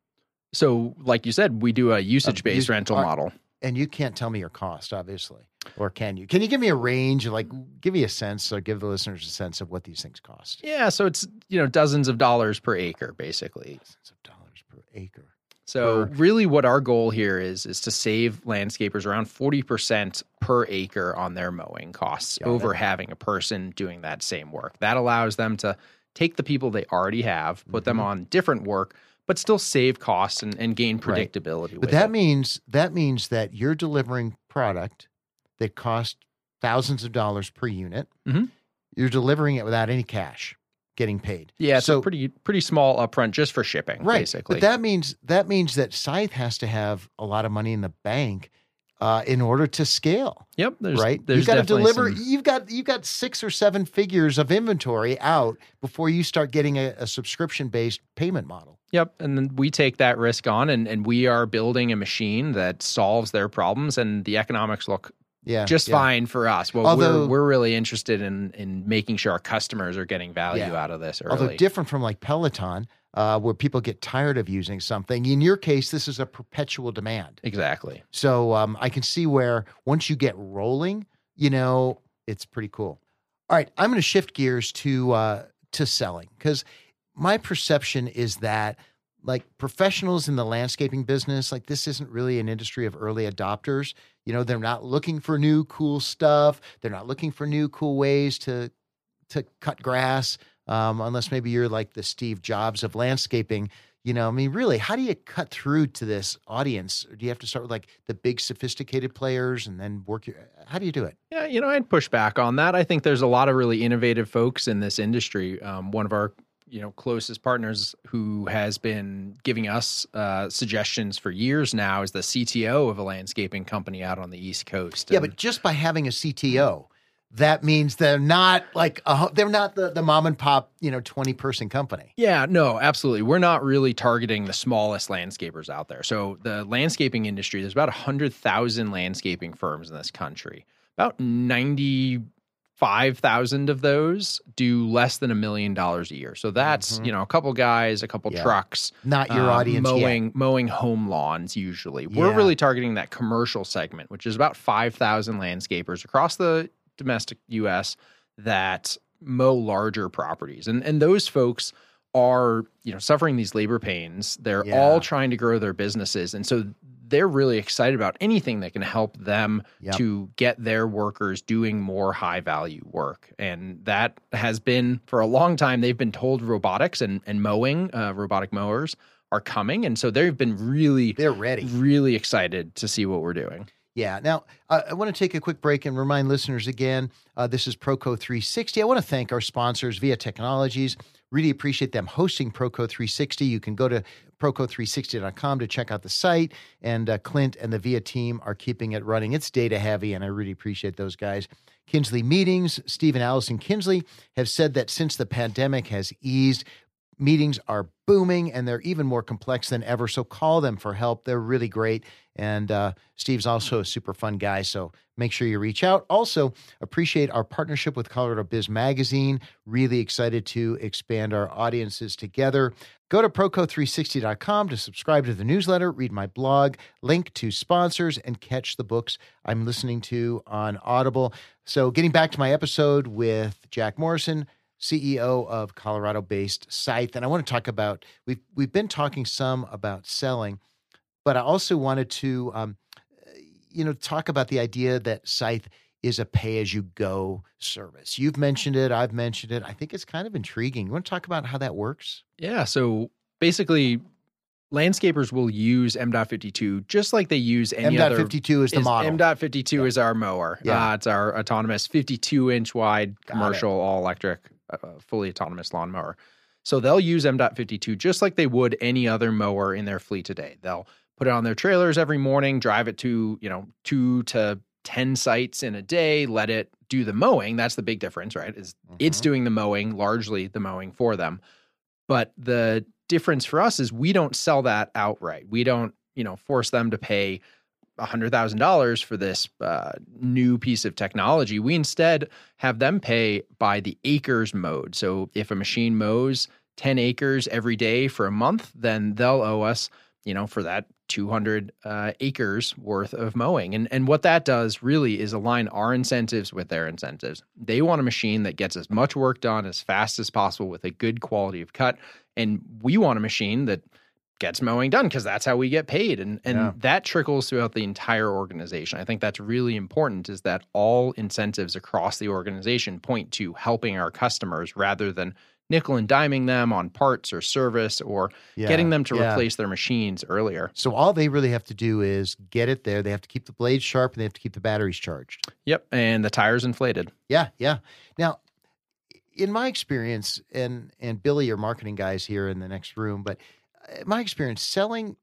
so, 0.51 0.95
like 0.99 1.25
you 1.27 1.31
said, 1.31 1.61
we 1.61 1.71
do 1.71 1.91
a 1.91 1.99
um, 1.99 2.03
usage 2.03 2.43
based 2.43 2.55
use- 2.55 2.69
rental 2.69 2.97
are- 2.97 3.03
model. 3.05 3.31
And 3.61 3.77
you 3.77 3.87
can't 3.87 4.15
tell 4.15 4.29
me 4.29 4.39
your 4.39 4.47
cost, 4.47 4.93
obviously, 4.93 5.41
or 5.75 5.89
can 5.89 6.15
you? 6.15 6.27
Can 6.27 6.41
you 6.41 6.47
give 6.47 6.61
me 6.61 6.69
a 6.69 6.75
range? 6.75 7.27
Like, 7.27 7.47
give 7.81 7.93
me 7.93 8.05
a 8.05 8.09
sense, 8.09 8.53
or 8.53 8.61
give 8.61 8.79
the 8.79 8.85
listeners 8.85 9.27
a 9.27 9.29
sense 9.29 9.59
of 9.59 9.69
what 9.69 9.83
these 9.83 10.01
things 10.01 10.21
cost. 10.21 10.61
Yeah, 10.63 10.87
so 10.87 11.05
it's 11.05 11.27
you 11.49 11.59
know 11.59 11.67
dozens 11.67 12.07
of 12.07 12.17
dollars 12.17 12.57
per 12.61 12.73
acre, 12.77 13.11
basically. 13.11 13.77
Thousands 13.83 14.11
of 14.11 14.23
dollars 14.23 14.63
per 14.69 14.77
acre. 14.93 15.25
So 15.65 16.05
Per- 16.05 16.13
really, 16.13 16.45
what 16.45 16.63
our 16.63 16.79
goal 16.79 17.09
here 17.09 17.37
is 17.37 17.65
is 17.65 17.81
to 17.81 17.91
save 17.91 18.45
landscapers 18.45 19.05
around 19.05 19.25
forty 19.25 19.61
percent 19.61 20.23
per 20.39 20.65
acre 20.69 21.13
on 21.13 21.33
their 21.33 21.51
mowing 21.51 21.91
costs 21.91 22.37
Got 22.37 22.49
over 22.49 22.73
it. 22.73 22.77
having 22.77 23.11
a 23.11 23.17
person 23.17 23.71
doing 23.71 24.03
that 24.03 24.23
same 24.23 24.53
work. 24.53 24.79
That 24.79 24.95
allows 24.95 25.35
them 25.35 25.57
to 25.57 25.75
take 26.15 26.35
the 26.35 26.43
people 26.43 26.69
they 26.71 26.85
already 26.85 27.21
have, 27.21 27.63
put 27.69 27.85
them 27.85 27.97
Mhm. 27.97 28.03
on 28.03 28.23
different 28.25 28.63
work, 28.63 28.95
but 29.27 29.37
still 29.37 29.59
save 29.59 29.99
costs 29.99 30.41
and, 30.43 30.57
and 30.59 30.75
gain 30.75 30.97
Right. 30.97 31.31
predictability. 31.31 31.71
But 31.73 31.81
with 31.81 31.91
that 31.91 32.05
it. 32.05 32.11
means 32.11 32.59
that 32.67 32.93
means 32.93 33.27
that 33.29 33.53
you're 33.53 33.75
delivering 33.75 34.35
product 34.47 35.07
that 35.59 35.75
costs 35.75 36.17
thousands 36.61 37.03
of 37.03 37.11
dollars 37.11 37.49
per 37.49 37.67
unit. 37.67 38.07
Mhm. 38.27 38.49
You're 38.95 39.09
delivering 39.09 39.55
it 39.55 39.65
without 39.65 39.89
any 39.89 40.03
cash 40.03 40.55
getting 40.97 41.19
paid. 41.19 41.53
yeah, 41.57 41.77
it's 41.77 41.85
so- 41.85 41.99
a 41.99 42.01
pretty 42.01 42.27
pretty 42.27 42.59
small 42.59 42.97
upfront 42.97 43.31
just 43.31 43.53
for 43.53 43.63
shipping, 43.63 44.03
right. 44.03 44.19
basically. 44.19 44.55
But 44.55 44.61
that 44.61 44.81
means 44.81 45.15
that 45.23 45.47
means 45.47 45.75
that 45.75 45.93
Scythe 45.93 46.33
has 46.33 46.57
to 46.57 46.67
have 46.67 47.07
a 47.17 47.25
lot 47.25 47.45
of 47.45 47.51
money 47.51 47.71
in 47.71 47.81
the 47.81 47.93
bank 48.03 48.49
uh, 49.01 49.23
in 49.25 49.41
order 49.41 49.65
to 49.67 49.85
scale. 49.85 50.47
yep, 50.57 50.75
there's 50.81 50.99
right? 50.99 51.25
There's 51.25 51.39
you've 51.39 51.47
got 51.47 51.55
to 51.55 51.63
deliver. 51.63 52.11
some- 52.13 52.23
You've 52.25 52.43
got 52.43 52.69
you've 52.69 52.85
got 52.85 53.05
six 53.05 53.43
or 53.43 53.49
seven 53.49 53.85
figures 53.85 54.37
of 54.37 54.51
inventory 54.51 55.19
out 55.19 55.57
before 55.81 56.09
you 56.09 56.23
start 56.23 56.51
getting 56.51 56.77
a, 56.77 56.93
a 56.97 57.07
subscription 57.07 57.69
based 57.69 58.01
payment 58.15 58.47
model. 58.47 58.77
Yep. 58.91 59.13
And 59.21 59.37
then 59.37 59.55
we 59.55 59.69
take 59.69 59.97
that 59.97 60.17
risk 60.17 60.47
on 60.47 60.69
and, 60.69 60.87
and 60.87 61.05
we 61.05 61.27
are 61.27 61.45
building 61.45 61.91
a 61.91 61.95
machine 61.95 62.53
that 62.53 62.81
solves 62.81 63.31
their 63.31 63.47
problems 63.47 63.97
and 63.99 64.25
the 64.25 64.37
economics 64.37 64.87
look 64.87 65.11
Yeah, 65.45 65.65
just 65.65 65.87
yeah. 65.87 65.95
fine 65.95 66.25
for 66.25 66.47
us. 66.47 66.73
Well, 66.73 66.87
Although- 66.87 67.21
we're, 67.21 67.27
we're 67.41 67.47
really 67.47 67.75
interested 67.75 68.19
in 68.21 68.51
in 68.57 68.83
making 68.87 69.17
sure 69.17 69.31
our 69.31 69.39
customers 69.39 69.95
are 69.95 70.05
getting 70.05 70.33
value 70.33 70.63
Yeah. 70.63 70.75
out 70.83 70.91
of 70.91 70.99
this 70.99 71.21
early. 71.23 71.31
Although 71.39 71.55
different 71.55 71.87
from 71.87 72.01
like 72.01 72.19
Peloton, 72.19 72.87
uh, 73.15 73.39
where 73.39 73.53
people 73.53 73.81
get 73.81 74.01
tired 74.01 74.37
of 74.37 74.47
using 74.47 74.79
something. 74.79 75.25
In 75.25 75.41
your 75.41 75.57
case, 75.57 75.91
this 75.91 76.07
is 76.07 76.19
a 76.19 76.25
perpetual 76.25 76.91
demand. 76.91 77.39
exactly. 77.43 78.03
So 78.11 78.53
um, 78.53 78.77
I 78.79 78.89
can 78.89 79.03
see 79.03 79.25
where 79.25 79.65
once 79.85 80.09
you 80.09 80.15
get 80.15 80.35
rolling, 80.37 81.05
you 81.35 81.49
know, 81.49 82.01
it's 82.27 82.45
pretty 82.45 82.69
cool. 82.69 82.99
All 83.49 83.57
right, 83.57 83.69
I'm 83.77 83.89
going 83.89 83.97
to 83.97 84.03
shift 84.03 84.35
gears 84.35 84.71
to 84.73 85.11
uh, 85.13 85.45
to 85.71 85.85
selling 85.85 86.29
because 86.37 86.63
my 87.15 87.37
perception 87.37 88.07
is 88.07 88.37
that 88.37 88.77
like 89.23 89.43
professionals 89.57 90.27
in 90.29 90.35
the 90.35 90.45
landscaping 90.45 91.03
business, 91.03 91.51
like 91.51 91.65
this 91.65 91.87
isn't 91.87 92.09
really 92.09 92.39
an 92.39 92.47
industry 92.47 92.85
of 92.85 92.95
early 92.95 93.29
adopters. 93.29 93.93
You 94.25 94.33
know, 94.33 94.43
they're 94.43 94.59
not 94.59 94.83
looking 94.83 95.19
for 95.19 95.37
new 95.37 95.65
cool 95.65 95.99
stuff. 95.99 96.61
They're 96.81 96.91
not 96.91 97.07
looking 97.07 97.31
for 97.31 97.45
new 97.45 97.69
cool 97.69 97.97
ways 97.97 98.37
to 98.39 98.71
to 99.29 99.45
cut 99.61 99.81
grass, 99.81 100.37
um, 100.69 101.01
unless 101.01 101.31
maybe 101.31 101.49
you're 101.49 101.67
like 101.67 101.93
the 101.93 102.03
Steve 102.03 102.41
Jobs 102.41 102.83
of 102.83 102.95
landscaping. 102.95 103.69
You 104.05 104.13
know, 104.13 104.29
I 104.29 104.31
mean, 104.31 104.53
really, 104.53 104.77
how 104.77 104.95
do 104.95 105.01
you 105.01 105.13
cut 105.13 105.49
through 105.49 105.87
to 105.87 106.05
this 106.05 106.37
audience? 106.47 107.05
Or 107.11 107.17
Do 107.17 107.25
you 107.25 107.29
have 107.29 107.39
to 107.39 107.47
start 107.47 107.63
with 107.63 107.71
like 107.71 107.87
the 108.07 108.13
big 108.13 108.39
sophisticated 108.39 109.13
players 109.13 109.67
and 109.67 109.77
then 109.77 110.03
work 110.07 110.25
your? 110.25 110.37
How 110.67 110.79
do 110.79 110.85
you 110.85 110.93
do 110.93 111.03
it? 111.03 111.17
Yeah, 111.31 111.45
you 111.45 111.59
know, 111.59 111.67
I'd 111.67 111.89
push 111.89 112.07
back 112.07 112.39
on 112.39 112.55
that. 112.55 112.75
I 112.75 112.85
think 112.85 113.03
there's 113.03 113.21
a 113.21 113.27
lot 113.27 113.49
of 113.49 113.55
really 113.55 113.83
innovative 113.83 114.29
folks 114.29 114.69
in 114.69 114.79
this 114.79 114.99
industry. 114.99 115.61
Um, 115.61 115.91
one 115.91 116.05
of 116.05 116.13
our 116.13 116.31
you 116.69 116.79
know 116.79 116.91
closest 116.91 117.41
partners 117.41 117.93
who 118.07 118.45
has 118.45 118.77
been 118.77 119.35
giving 119.43 119.67
us 119.67 120.05
uh, 120.13 120.49
suggestions 120.49 121.17
for 121.17 121.29
years 121.31 121.73
now 121.73 122.01
is 122.03 122.11
the 122.11 122.19
CTO 122.19 122.89
of 122.89 122.99
a 122.99 123.03
landscaping 123.03 123.65
company 123.65 124.01
out 124.03 124.17
on 124.19 124.29
the 124.29 124.37
East 124.37 124.65
Coast. 124.65 125.09
Yeah, 125.11 125.17
And- 125.17 125.27
but 125.27 125.35
just 125.35 125.61
by 125.61 125.73
having 125.73 126.07
a 126.07 126.11
CTO, 126.11 126.85
that 127.35 127.63
means 127.63 127.95
they're 127.97 128.17
not 128.19 128.63
like 128.73 129.01
a, 129.05 129.29
they're 129.33 129.49
not 129.49 129.75
the 129.75 129.91
the 129.91 130.01
mom 130.01 130.25
and 130.25 130.35
pop, 130.37 130.71
you 130.79 130.89
know, 130.89 130.99
twenty 131.01 131.33
person 131.33 131.69
company. 131.69 132.13
Yeah, 132.17 132.45
no, 132.49 132.79
absolutely. 132.79 133.21
We're 133.21 133.37
not 133.39 133.63
really 133.63 133.93
targeting 133.93 134.45
the 134.45 134.53
smallest 134.53 135.09
landscapers 135.09 135.69
out 135.69 135.87
there. 135.89 136.01
So 136.03 136.39
the 136.41 136.63
landscaping 136.65 137.25
industry, 137.27 137.61
there's 137.61 137.73
about 137.73 137.89
100,000 137.89 138.89
landscaping 138.91 139.53
firms 139.53 139.89
in 139.91 139.95
this 139.95 140.09
country. 140.11 140.65
About 140.97 141.19
95,000 141.19 143.69
of 143.69 143.81
those 143.81 144.41
do 144.55 144.87
less 144.87 145.17
than 145.17 145.31
a 145.31 145.35
million 145.35 145.73
dollars 145.73 146.11
a 146.11 146.15
year. 146.15 146.35
So 146.35 146.51
that's, 146.51 146.99
Mhm. 146.99 147.05
you 147.05 147.11
know, 147.11 147.21
a 147.21 147.25
couple 147.25 147.51
guys, 147.53 148.03
a 148.03 148.07
couple 148.07 148.31
Yeah. 148.33 148.41
trucks, 148.41 148.91
Not 149.03 149.31
your 149.31 149.49
uh, 149.49 149.53
audience 149.55 149.87
yet. 149.87 149.93
mowing 150.01 150.31
mowing 150.33 150.67
home 150.67 151.07
lawns 151.09 151.55
usually. 151.55 152.07
We're 152.07 152.33
really 152.35 152.55
targeting 152.55 152.95
that 152.95 153.09
commercial 153.11 153.63
segment, 153.65 154.09
which 154.09 154.25
is 154.25 154.35
about 154.35 154.55
5,000 154.57 155.39
landscapers 155.39 156.03
across 156.03 156.35
the 156.37 156.69
domestic 156.99 157.39
US 157.47 157.95
that 158.37 158.95
mow 159.21 159.55
larger 159.55 160.07
properties. 160.09 160.67
And 160.67 160.83
and 160.83 161.01
those 161.01 161.27
folks 161.27 161.73
are, 162.15 162.65
you 162.83 162.91
know, 162.93 162.99
suffering 162.99 163.35
these 163.35 163.53
labor 163.55 163.77
pains. 163.79 164.37
They're 164.41 164.65
Yeah. 164.65 164.79
all 164.79 164.99
trying 164.99 165.29
to 165.31 165.37
grow 165.37 165.59
their 165.59 165.73
businesses. 165.73 166.33
And 166.33 166.45
so 166.45 166.63
they're 167.07 167.27
really 167.27 167.57
excited 167.57 167.95
about 167.95 168.17
anything 168.21 168.59
that 168.61 168.73
can 168.73 168.81
help 168.81 169.17
them 169.17 169.61
Yep. 169.81 169.95
to 169.97 170.29
get 170.35 170.63
their 170.63 170.87
workers 170.87 171.41
doing 171.41 171.81
more 171.81 172.13
high 172.13 172.39
value 172.39 172.83
work. 172.91 173.31
And 173.39 173.79
that 173.85 174.19
has 174.31 174.59
been 174.59 175.01
for 175.05 175.19
a 175.19 175.25
long 175.27 175.55
time, 175.55 175.81
they've 175.81 175.97
been 175.97 176.11
told 176.11 176.41
robotics 176.41 177.01
and, 177.01 177.21
and 177.27 177.41
mowing, 177.43 177.89
uh, 177.93 178.13
robotic 178.15 178.51
mowers 178.53 178.95
are 179.31 179.41
coming. 179.41 179.85
And 179.85 179.97
so 179.99 180.09
they've 180.09 180.35
been 180.37 180.55
really, 180.57 181.11
They're 181.13 181.31
ready. 181.31 181.65
really 181.65 182.15
excited 182.15 182.73
to 182.75 182.87
see 182.87 183.05
what 183.05 183.21
we're 183.21 183.33
doing. 183.33 183.69
Yeah. 183.95 184.19
Now, 184.23 184.45
uh, 184.69 184.81
I 184.89 184.93
want 184.93 185.13
to 185.13 185.17
take 185.17 185.33
a 185.33 185.41
quick 185.41 185.61
break 185.61 185.85
and 185.85 185.97
remind 185.97 186.29
listeners 186.29 186.67
again 186.67 187.11
uh, 187.35 187.47
this 187.47 187.67
is 187.67 187.75
Proco 187.75 188.17
360. 188.17 188.81
I 188.81 188.85
want 188.85 188.97
to 188.97 189.05
thank 189.05 189.31
our 189.31 189.41
sponsors, 189.41 189.97
Via 189.97 190.15
Technologies. 190.15 190.95
Really 191.31 191.49
appreciate 191.49 191.91
them 191.91 192.05
hosting 192.05 192.51
Proco 192.51 192.87
360. 192.89 193.45
You 193.45 193.59
can 193.59 193.75
go 193.75 193.87
to 193.87 194.03
proco360.com 194.39 195.59
to 195.59 195.67
check 195.67 195.91
out 195.91 196.01
the 196.01 196.09
site, 196.09 196.53
and 196.81 197.09
uh, 197.09 197.17
Clint 197.19 197.55
and 197.57 197.73
the 197.73 197.79
Via 197.79 197.99
team 198.01 198.39
are 198.43 198.55
keeping 198.55 198.93
it 198.93 199.03
running. 199.03 199.33
It's 199.33 199.51
data 199.51 199.77
heavy, 199.77 200.13
and 200.13 200.23
I 200.23 200.27
really 200.27 200.51
appreciate 200.51 200.95
those 200.95 201.15
guys. 201.15 201.47
Kinsley 201.87 202.23
Meetings, 202.23 202.79
Steve 202.85 203.15
and 203.15 203.23
Allison 203.23 203.57
Kinsley 203.57 204.03
have 204.35 204.47
said 204.47 204.75
that 204.75 204.89
since 204.89 205.15
the 205.15 205.25
pandemic 205.25 205.87
has 205.87 206.13
eased, 206.21 206.63
meetings 207.19 207.59
are 207.67 207.89
booming 208.07 208.51
and 208.51 208.67
they're 208.67 208.81
even 208.81 209.05
more 209.05 209.21
complex 209.21 209.69
than 209.69 209.83
ever. 209.83 210.07
So 210.07 210.23
call 210.23 210.61
them 210.61 210.77
for 210.77 210.93
help. 210.93 211.25
They're 211.25 211.39
really 211.39 211.67
great. 211.67 212.05
And 212.35 212.71
uh, 212.71 212.93
Steve's 213.15 213.45
also 213.45 213.81
a 213.81 213.85
super 213.85 214.13
fun 214.13 214.37
guy. 214.37 214.61
So 214.61 214.93
make 215.17 215.31
sure 215.31 215.47
you 215.47 215.59
reach 215.59 215.83
out. 215.83 216.05
Also, 216.09 216.53
appreciate 216.81 217.29
our 217.29 217.43
partnership 217.43 217.95
with 217.95 218.09
Colorado 218.09 218.43
Biz 218.43 218.69
Magazine. 218.69 219.41
Really 219.65 219.99
excited 219.99 220.45
to 220.47 220.77
expand 220.81 221.33
our 221.33 221.51
audiences 221.51 222.15
together. 222.15 222.73
Go 223.09 223.21
to 223.21 223.29
Proco360.com 223.29 224.69
to 224.69 224.77
subscribe 224.77 225.25
to 225.25 225.33
the 225.33 225.43
newsletter, 225.43 225.91
read 225.91 226.11
my 226.11 226.27
blog, 226.27 226.75
link 227.01 227.33
to 227.33 227.51
sponsors, 227.51 228.19
and 228.19 228.39
catch 228.39 228.77
the 228.77 228.83
books 228.83 229.17
I'm 229.43 229.65
listening 229.65 229.99
to 230.01 230.43
on 230.47 230.77
Audible. 230.83 231.33
So, 231.65 231.91
getting 231.91 232.11
back 232.11 232.31
to 232.31 232.39
my 232.39 232.51
episode 232.51 233.07
with 233.07 233.65
Jack 233.71 233.97
Morrison, 233.97 234.47
CEO 234.79 235.47
of 235.47 235.75
Colorado-based 235.75 236.71
Scythe, 236.71 237.15
and 237.15 237.25
I 237.25 237.27
want 237.27 237.45
to 237.45 237.51
talk 237.51 237.67
about 237.67 238.05
we've 238.25 238.39
we've 238.55 238.71
been 238.71 238.87
talking 238.87 239.25
some 239.25 239.65
about 239.71 240.05
selling, 240.07 240.59
but 241.25 241.35
I 241.37 241.41
also 241.41 241.75
wanted 241.77 242.09
to, 242.11 242.51
um, 242.53 242.77
you 243.71 243.83
know, 243.83 243.93
talk 243.93 244.29
about 244.29 244.47
the 244.47 244.59
idea 244.59 244.99
that 244.99 245.27
Scythe 245.27 245.67
is 246.01 246.17
a 246.17 246.25
pay-as-you-go 246.25 247.43
service. 247.57 248.17
You've 248.17 248.37
mentioned 248.37 248.77
it, 248.77 248.89
I've 248.89 249.11
mentioned 249.11 249.51
it. 249.51 249.63
I 249.65 249.73
think 249.73 249.93
it's 249.93 250.05
kind 250.05 250.25
of 250.25 250.33
intriguing. 250.33 250.85
You 250.87 250.93
want 250.93 251.05
to 251.05 251.09
talk 251.09 251.25
about 251.25 251.45
how 251.45 251.57
that 251.57 251.75
works? 251.75 252.23
Yeah. 252.37 252.63
So 252.63 253.11
basically, 253.39 253.99
landscapers 254.73 255.33
will 255.33 255.49
use 255.49 255.97
M.52 255.97 256.87
just 256.87 257.11
like 257.11 257.27
they 257.27 257.35
use 257.35 257.73
any 257.73 257.99
other. 257.99 258.17
M.52 258.19 258.63
is 258.63 258.71
the 258.71 258.79
is- 258.79 258.85
model. 258.85 259.07
M.52 259.11 259.71
Yeah. 259.73 259.83
is 259.83 259.97
our 259.97 260.13
mower. 260.13 260.57
Yeah. 260.63 260.91
Uh, 260.91 260.95
it's 260.95 261.05
our 261.07 261.37
autonomous 261.37 261.85
52 261.85 262.49
inch 262.49 262.73
wide 262.73 263.15
Got 263.25 263.33
commercial 263.33 263.71
all 263.71 263.99
electric, 263.99 264.39
uh, 264.71 264.77
fully 264.99 265.29
autonomous 265.29 265.73
lawn 265.73 265.91
mower. 265.91 266.17
So 266.63 266.79
they'll 266.79 266.99
use 266.99 267.25
M.52 267.25 267.97
just 267.97 268.21
like 268.21 268.35
they 268.35 268.47
would 268.47 268.77
any 268.81 269.07
other 269.07 269.31
mower 269.31 269.73
in 269.73 269.85
their 269.85 269.99
fleet 269.99 270.25
today. 270.25 270.57
They'll 270.61 270.87
put 271.17 271.27
it 271.27 271.31
on 271.31 271.43
their 271.43 271.55
trailers 271.55 271.97
every 271.97 272.17
morning, 272.17 272.59
drive 272.59 272.87
it 272.87 272.97
to, 272.99 273.37
you 273.41 273.49
know, 273.49 273.67
two 273.83 274.23
to 274.23 274.59
10 274.83 275.15
sites 275.15 275.63
in 275.63 275.75
a 275.75 275.81
day, 275.81 276.25
let 276.25 276.49
it 276.49 276.69
do 276.89 277.03
the 277.03 277.13
mowing. 277.13 277.55
That's 277.55 277.75
the 277.75 277.81
big 277.81 277.99
difference, 277.99 278.35
right? 278.35 278.55
Is 278.55 278.75
it's 278.99 279.19
Mhm. 279.19 279.23
doing 279.23 279.43
the 279.43 279.49
mowing, 279.49 279.95
largely 279.95 280.47
the 280.47 280.59
mowing 280.59 280.91
for 280.91 281.15
them. 281.15 281.41
But 282.07 282.33
the 282.37 282.85
difference 283.07 283.45
for 283.45 283.59
us 283.61 283.79
is 283.79 283.91
we 283.93 284.13
don't 284.13 284.35
sell 284.35 284.61
that 284.63 284.91
outright. 284.95 285.47
We 285.49 285.63
don't 285.63 285.93
you 286.15 286.23
know 286.23 286.35
force 286.35 286.69
them 286.71 286.91
to 286.91 286.97
pay 286.97 287.39
$100,000 287.99 289.03
for 289.03 289.17
this 289.17 289.49
uh, 289.61 289.91
new 290.19 290.57
piece 290.57 290.85
of 290.85 290.95
technology. 290.95 291.59
We 291.59 291.75
instead 291.75 292.29
have 292.57 292.79
them 292.79 292.99
pay 292.99 293.43
by 293.57 293.79
the 293.79 293.97
acres 294.03 294.53
mowed. 294.53 294.95
So 294.95 295.29
if 295.33 295.51
a 295.51 295.55
machine 295.55 295.97
mows 295.97 296.47
10 296.77 296.97
acres 296.97 297.47
every 297.49 297.75
day 297.75 298.07
for 298.07 298.25
a 298.25 298.31
month, 298.31 298.71
then 298.73 299.15
they'll 299.15 299.41
owe 299.41 299.61
us, 299.61 299.89
you 300.23 300.33
know, 300.33 300.47
for 300.47 300.63
that 300.63 300.85
200 301.09 301.73
uh, 301.83 302.13
acres 302.21 302.77
worth 302.77 303.13
of 303.13 303.35
mowing. 303.35 303.75
And 303.75 303.87
and 303.91 304.07
what 304.07 304.21
that 304.21 304.45
does 304.45 304.81
really 304.81 305.19
is 305.19 305.33
align 305.33 305.67
our 305.69 305.93
incentives 305.93 306.53
with 306.53 306.69
their 306.69 306.87
incentives. 306.87 307.43
They 307.57 307.81
want 307.81 307.99
a 307.99 308.03
machine 308.03 308.43
that 308.43 308.55
gets 308.55 308.77
as 308.77 308.89
much 308.89 309.15
work 309.15 309.41
done 309.41 309.65
as 309.65 309.81
fast 309.81 310.19
as 310.19 310.29
possible 310.29 310.69
with 310.69 310.85
a 310.85 310.91
good 310.91 311.19
quality 311.19 311.61
of 311.61 311.73
cut, 311.73 311.97
and 312.37 312.61
we 312.81 312.97
want 312.97 313.17
a 313.17 313.21
machine 313.21 313.65
that 313.65 313.81
gets 314.39 314.61
mowing 314.61 314.89
done 314.89 315.07
because 315.07 315.23
that's 315.23 315.45
how 315.45 315.55
we 315.55 315.69
get 315.69 315.87
paid 315.87 316.19
and 316.19 316.39
and 316.43 316.57
yeah. 316.57 316.71
that 316.77 317.03
trickles 317.03 317.49
throughout 317.49 317.73
the 317.73 317.83
entire 317.83 318.31
organization. 318.31 318.99
I 318.99 319.05
think 319.05 319.21
that's 319.21 319.39
really 319.39 319.75
important 319.75 320.29
is 320.29 320.41
that 320.41 320.63
all 320.73 321.11
incentives 321.13 321.75
across 321.75 322.17
the 322.17 322.29
organization 322.29 322.99
point 322.99 323.31
to 323.33 323.53
helping 323.53 323.97
our 323.97 324.09
customers 324.09 324.75
rather 324.75 325.11
than 325.11 325.35
nickel 325.69 325.95
and 325.97 326.07
diming 326.07 326.47
them 326.47 326.73
on 326.73 326.89
parts 326.89 327.31
or 327.31 327.41
service 327.41 328.01
or 328.01 328.31
yeah, 328.55 328.67
getting 328.67 328.89
them 328.89 329.03
to 329.03 329.15
yeah. 329.15 329.31
replace 329.31 329.55
their 329.55 329.67
machines 329.67 330.25
earlier. 330.27 330.71
So 330.73 330.95
all 330.95 331.13
they 331.13 331.29
really 331.29 331.51
have 331.51 331.63
to 331.65 331.73
do 331.73 332.01
is 332.01 332.35
get 332.49 332.69
it 332.69 332.85
there. 332.85 333.03
They 333.03 333.11
have 333.11 333.21
to 333.21 333.27
keep 333.27 333.45
the 333.45 333.51
blades 333.51 333.83
sharp 333.83 334.13
and 334.13 334.21
they 334.21 334.25
have 334.25 334.33
to 334.33 334.41
keep 334.41 334.53
the 334.53 334.61
batteries 334.61 334.97
charged. 334.97 335.51
Yep 335.65 335.85
and 335.91 336.23
the 336.25 336.29
tires 336.29 336.65
inflated. 336.65 337.11
Yeah 337.27 337.49
yeah. 337.57 337.79
Now 338.17 338.39
in 339.35 339.51
my 339.51 339.67
experience 339.67 340.41
and 340.51 340.91
and 340.99 341.21
billy 341.21 341.45
your 341.45 341.57
marketing 341.57 341.95
guys 341.95 342.25
here 342.25 342.47
in 342.47 342.59
the 342.59 342.67
next 342.67 342.97
room 342.97 343.23
but 343.23 343.37
my 344.05 344.21
experience 344.21 344.61
selling 344.61 345.15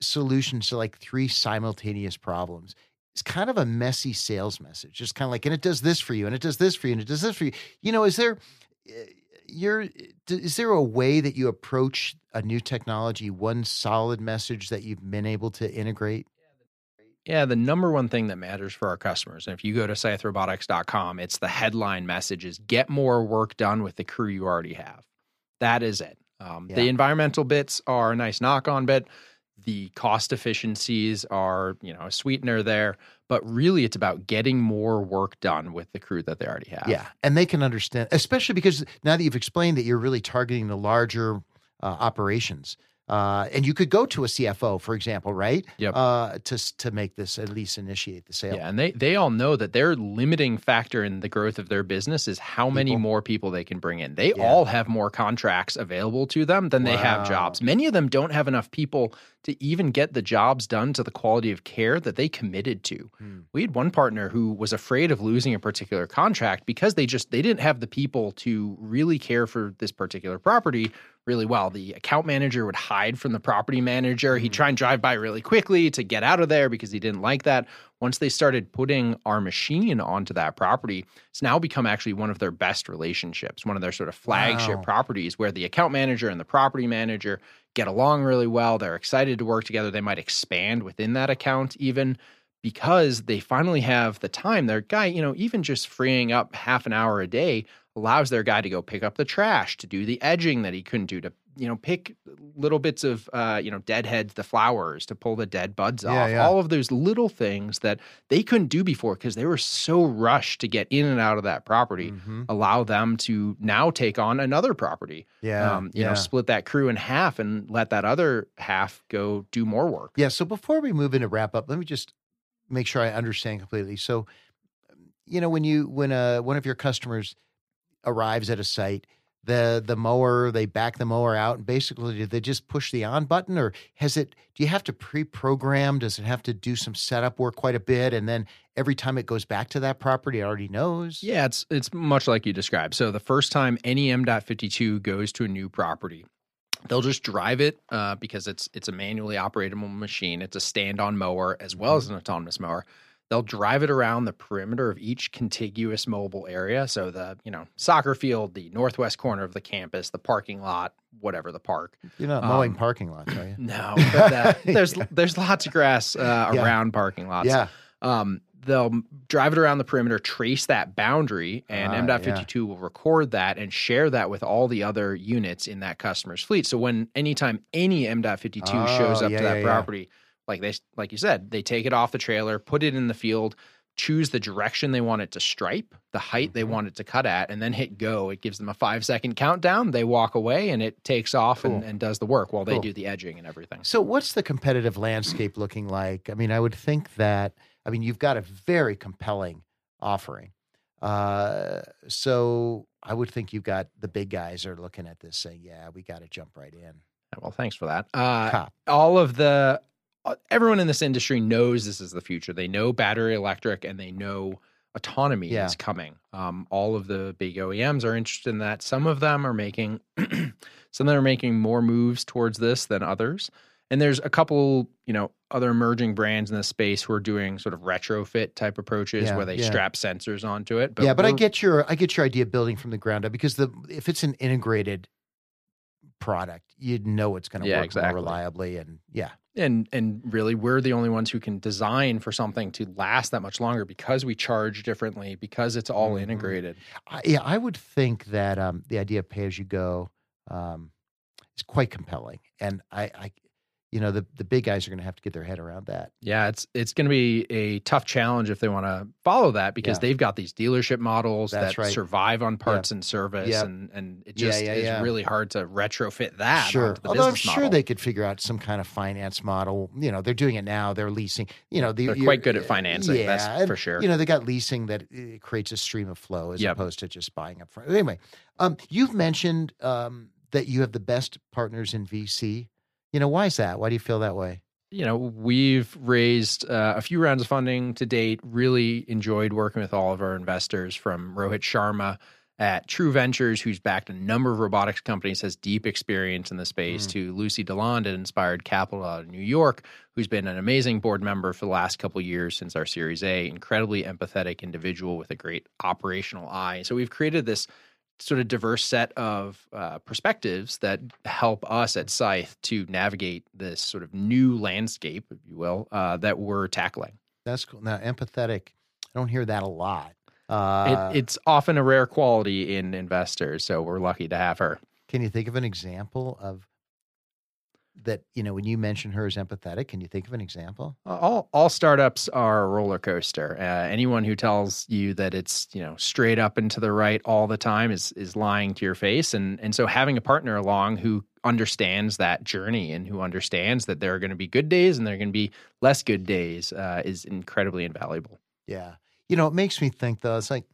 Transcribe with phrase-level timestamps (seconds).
[0.00, 2.74] solutions to like three simultaneous problems
[3.14, 4.92] is kind of a messy sales message.
[4.92, 6.86] Just kind of like, and it does this for you, and it does this for
[6.86, 7.52] you, and it does this for you.
[7.80, 8.38] You know, is there
[8.88, 9.04] eh,
[9.48, 9.86] you're
[10.28, 15.10] is there a way that you approach a new technology, one solid message that you've
[15.10, 16.26] been able to integrate?
[17.24, 19.94] Yeah, the number one thing that matters for our customers, and if you go to
[19.94, 24.74] scytherobotics.com, it's the headline message is get more work done with the crew you already
[24.74, 25.04] have.
[25.58, 26.18] That is it.
[26.40, 26.76] Um, yeah.
[26.76, 29.06] The environmental bits are a nice knock on bit.
[29.64, 32.96] The cost efficiencies are, you know, a sweetener there,
[33.28, 36.84] but really it's about getting more work done with the crew that they already have.
[36.86, 37.06] Yeah.
[37.22, 40.76] And they can understand, especially because now that you've explained that you're really targeting the
[40.76, 41.36] larger
[41.82, 42.76] uh, operations.
[43.08, 45.64] Uh, and you could go to a CFO, for example, right?
[45.78, 45.92] Yep.
[45.94, 48.56] Uh, to to make this at least initiate the sale.
[48.56, 51.84] Yeah, and they they all know that their limiting factor in the growth of their
[51.84, 54.16] business is how many more people they can bring in.
[54.16, 54.42] They yeah.
[54.42, 56.90] all have more contracts available to them than wow.
[56.90, 57.62] they have jobs.
[57.62, 59.14] Many of them don't have enough people
[59.44, 63.08] to even get the jobs done to the quality of care that they committed to.
[63.18, 63.38] Hmm.
[63.52, 67.30] We had one partner who was afraid of losing a particular contract because they just
[67.30, 70.90] they didn't have the people to really care for this particular property
[71.26, 71.70] really well.
[71.70, 74.38] The account manager would hide from the property manager.
[74.38, 74.56] He'd mm-hmm.
[74.56, 77.42] try and drive by really quickly to get out of there because he didn't like
[77.42, 77.66] that.
[78.00, 82.38] Once they started putting our machine onto that property, it's now become actually one of
[82.38, 84.82] their best relationships, one of their sort of flagship wow.
[84.82, 87.40] properties where the account manager and the property manager
[87.74, 88.78] get along really well.
[88.78, 89.90] They're excited to work together.
[89.90, 92.18] They might expand within that account even
[92.62, 94.66] because they finally have the time.
[94.66, 97.64] Their guy, you know, even just freeing up half an hour a day
[97.96, 100.82] allows their guy to go pick up the trash, to do the edging that he
[100.82, 102.14] couldn't do, to you know pick
[102.54, 106.10] little bits of uh, you know deadheads, the flowers, to pull the dead buds yeah,
[106.10, 106.30] off.
[106.30, 106.46] Yeah.
[106.46, 110.60] All of those little things that they couldn't do before because they were so rushed
[110.60, 112.12] to get in and out of that property.
[112.12, 112.44] Mm-hmm.
[112.48, 115.26] Allow them to now take on another property.
[115.40, 116.10] Yeah, um, you yeah.
[116.10, 120.12] know, split that crew in half and let that other half go do more work.
[120.16, 120.28] Yeah.
[120.28, 122.12] So before we move into wrap up, let me just
[122.68, 123.96] make sure I understand completely.
[123.96, 124.26] So,
[125.24, 127.34] you know, when you when uh one of your customers
[128.06, 129.06] arrives at a site,
[129.46, 133.04] the the mower they back the mower out and basically do they just push the
[133.04, 135.98] on button or has it do you have to pre-program?
[135.98, 139.16] Does it have to do some setup work quite a bit and then every time
[139.16, 141.22] it goes back to that property it already knows?
[141.22, 142.94] Yeah it's it's much like you described.
[142.94, 146.26] So the first time any m.52 goes to a new property
[146.88, 150.42] they'll just drive it uh, because it's it's a manually operatable machine.
[150.42, 152.84] It's a stand-on mower as well as an autonomous mower
[153.28, 156.86] They'll drive it around the perimeter of each contiguous mobile area.
[156.86, 160.94] So the, you know, soccer field, the northwest corner of the campus, the parking lot,
[161.20, 161.98] whatever the park.
[162.18, 163.56] You're not mowing um, parking lots, are you?
[163.58, 166.64] No, but uh, there's there's lots of grass uh, yeah.
[166.64, 167.48] around parking lots.
[167.48, 167.68] Yeah.
[168.00, 172.62] Um, they'll drive it around the perimeter, trace that boundary, and uh, M.52 yeah.
[172.62, 176.66] will record that and share that with all the other units in that customer's fleet.
[176.66, 180.10] So when anytime any M.52 oh, shows up yeah, to that property
[180.48, 183.14] like they like you said, they take it off the trailer, put it in the
[183.14, 183.56] field,
[183.96, 186.70] choose the direction they want it to stripe, the height they mm-hmm.
[186.70, 188.30] want it to cut at, and then hit go.
[188.30, 189.90] It gives them a five second countdown.
[189.90, 191.74] They walk away and it takes off cool.
[191.74, 193.80] and, and, does the work while they do the edging and everything.
[193.82, 196.30] So, what's the competitive landscape looking like?
[196.30, 197.54] I mean, I would think that,
[197.84, 199.62] I mean, you've got a very compelling
[200.00, 200.52] offering.
[201.00, 205.60] Uh, so, I would think you've got the big guys are looking at this saying,
[205.62, 206.92] yeah, we got to jump right in.
[207.40, 208.06] Well, thanks for that.
[208.14, 209.80] Uh, all of the
[210.50, 212.52] everyone in this industry knows this is the future.
[212.52, 214.60] They know battery electric and they know
[214.94, 215.66] autonomy yeah.
[215.66, 216.16] is coming.
[216.32, 218.82] Um, all of the big OEMs are interested in that.
[218.82, 223.02] Some of them are making some of them are making more moves towards this than
[223.02, 223.50] others.
[223.88, 227.58] And there's a couple, you know, other emerging brands in this space who are doing
[227.60, 229.66] sort of retrofit type approaches yeah, where they yeah.
[229.66, 230.94] strap sensors onto it.
[230.94, 233.24] But yeah, but I get your I get your idea of building from the ground
[233.24, 235.06] up because the if it's an integrated
[236.18, 238.08] product, you know it's going to work exactly.
[238.08, 242.32] more reliably and yeah and and really we're the only ones who can design for
[242.32, 246.22] something to last that much longer because we charge differently because it's all Mhm.
[246.22, 250.10] integrated I, yeah, I would think that um, the idea of pay as you go
[250.50, 250.90] um,
[251.56, 253.32] is quite compelling, and I, I,
[253.96, 255.86] you know, the the big guys are going to have to get their head around
[255.86, 256.10] that.
[256.20, 259.74] yeah it's it's going to be a tough challenge if they want to follow that
[259.74, 260.00] because Yeah.
[260.02, 261.92] they've got these dealership models That's that right.
[261.92, 263.64] survive on parts and service Yep.
[263.64, 265.00] and and it just yeah, is yeah.
[265.02, 267.70] really hard to retrofit that sure, although I'm sure model.
[267.70, 269.90] they could figure out some kind of finance model.
[269.98, 270.92] You know, they're doing it now.
[270.92, 271.48] They're leasing.
[271.70, 274.02] You know, the, They're quite good at financing, Yeah, that's and, for sure.
[274.02, 276.72] You know, they got leasing that uh, creates a stream of flow as Yep.
[276.76, 277.88] opposed to just buying up front.
[277.90, 278.18] Anyway,
[278.58, 282.68] um, you've mentioned um, that you have the best partners in VC.
[283.16, 283.80] You know, why is that?
[283.80, 284.60] Why do you feel that way?
[284.90, 288.40] you know, we've raised uh, a few rounds of funding to date.
[288.42, 292.18] Really enjoyed working with all of our investors from Rohit Sharma
[292.58, 296.66] at True Ventures, who's backed a number of robotics companies, has deep experience in the
[296.66, 297.10] space, Mm.
[297.12, 299.82] to Lucy Deland at Inspired Capital out of New York,
[300.14, 303.22] who's been an amazing board member for the last couple of years since our Series
[303.24, 303.48] A.
[303.48, 306.82] Incredibly empathetic individual with a great operational eye.
[306.82, 307.66] So we've created this
[308.18, 313.80] sort of diverse set of uh, perspectives that help us at Scythe to navigate this
[313.80, 317.18] sort of new landscape, if you will, uh, that we're tackling.
[317.44, 317.82] That's cool.
[317.82, 318.68] Now, empathetic.
[319.14, 320.12] I don't hear that a lot.
[320.48, 324.78] Uh, it, it's often a rare quality in investors, so we're lucky to have her.
[325.08, 326.65] Can you think of an example of
[328.04, 328.22] that?
[328.34, 330.96] You know, when you mention her as empathetic, can you think of an example?
[331.06, 333.56] All all startups are a roller coaster.
[333.58, 337.20] Uh, anyone who tells you that it's you know straight up and to the right
[337.24, 339.34] all the time is is lying to your face.
[339.34, 344.00] And and so having a partner along who understands that journey and who understands that
[344.00, 346.26] there are going to be good days and there are going to be less good
[346.26, 348.40] days uh, is incredibly invaluable.
[348.66, 348.96] Yeah.
[349.28, 350.36] You know, it makes me think though.
[350.36, 350.64] It's like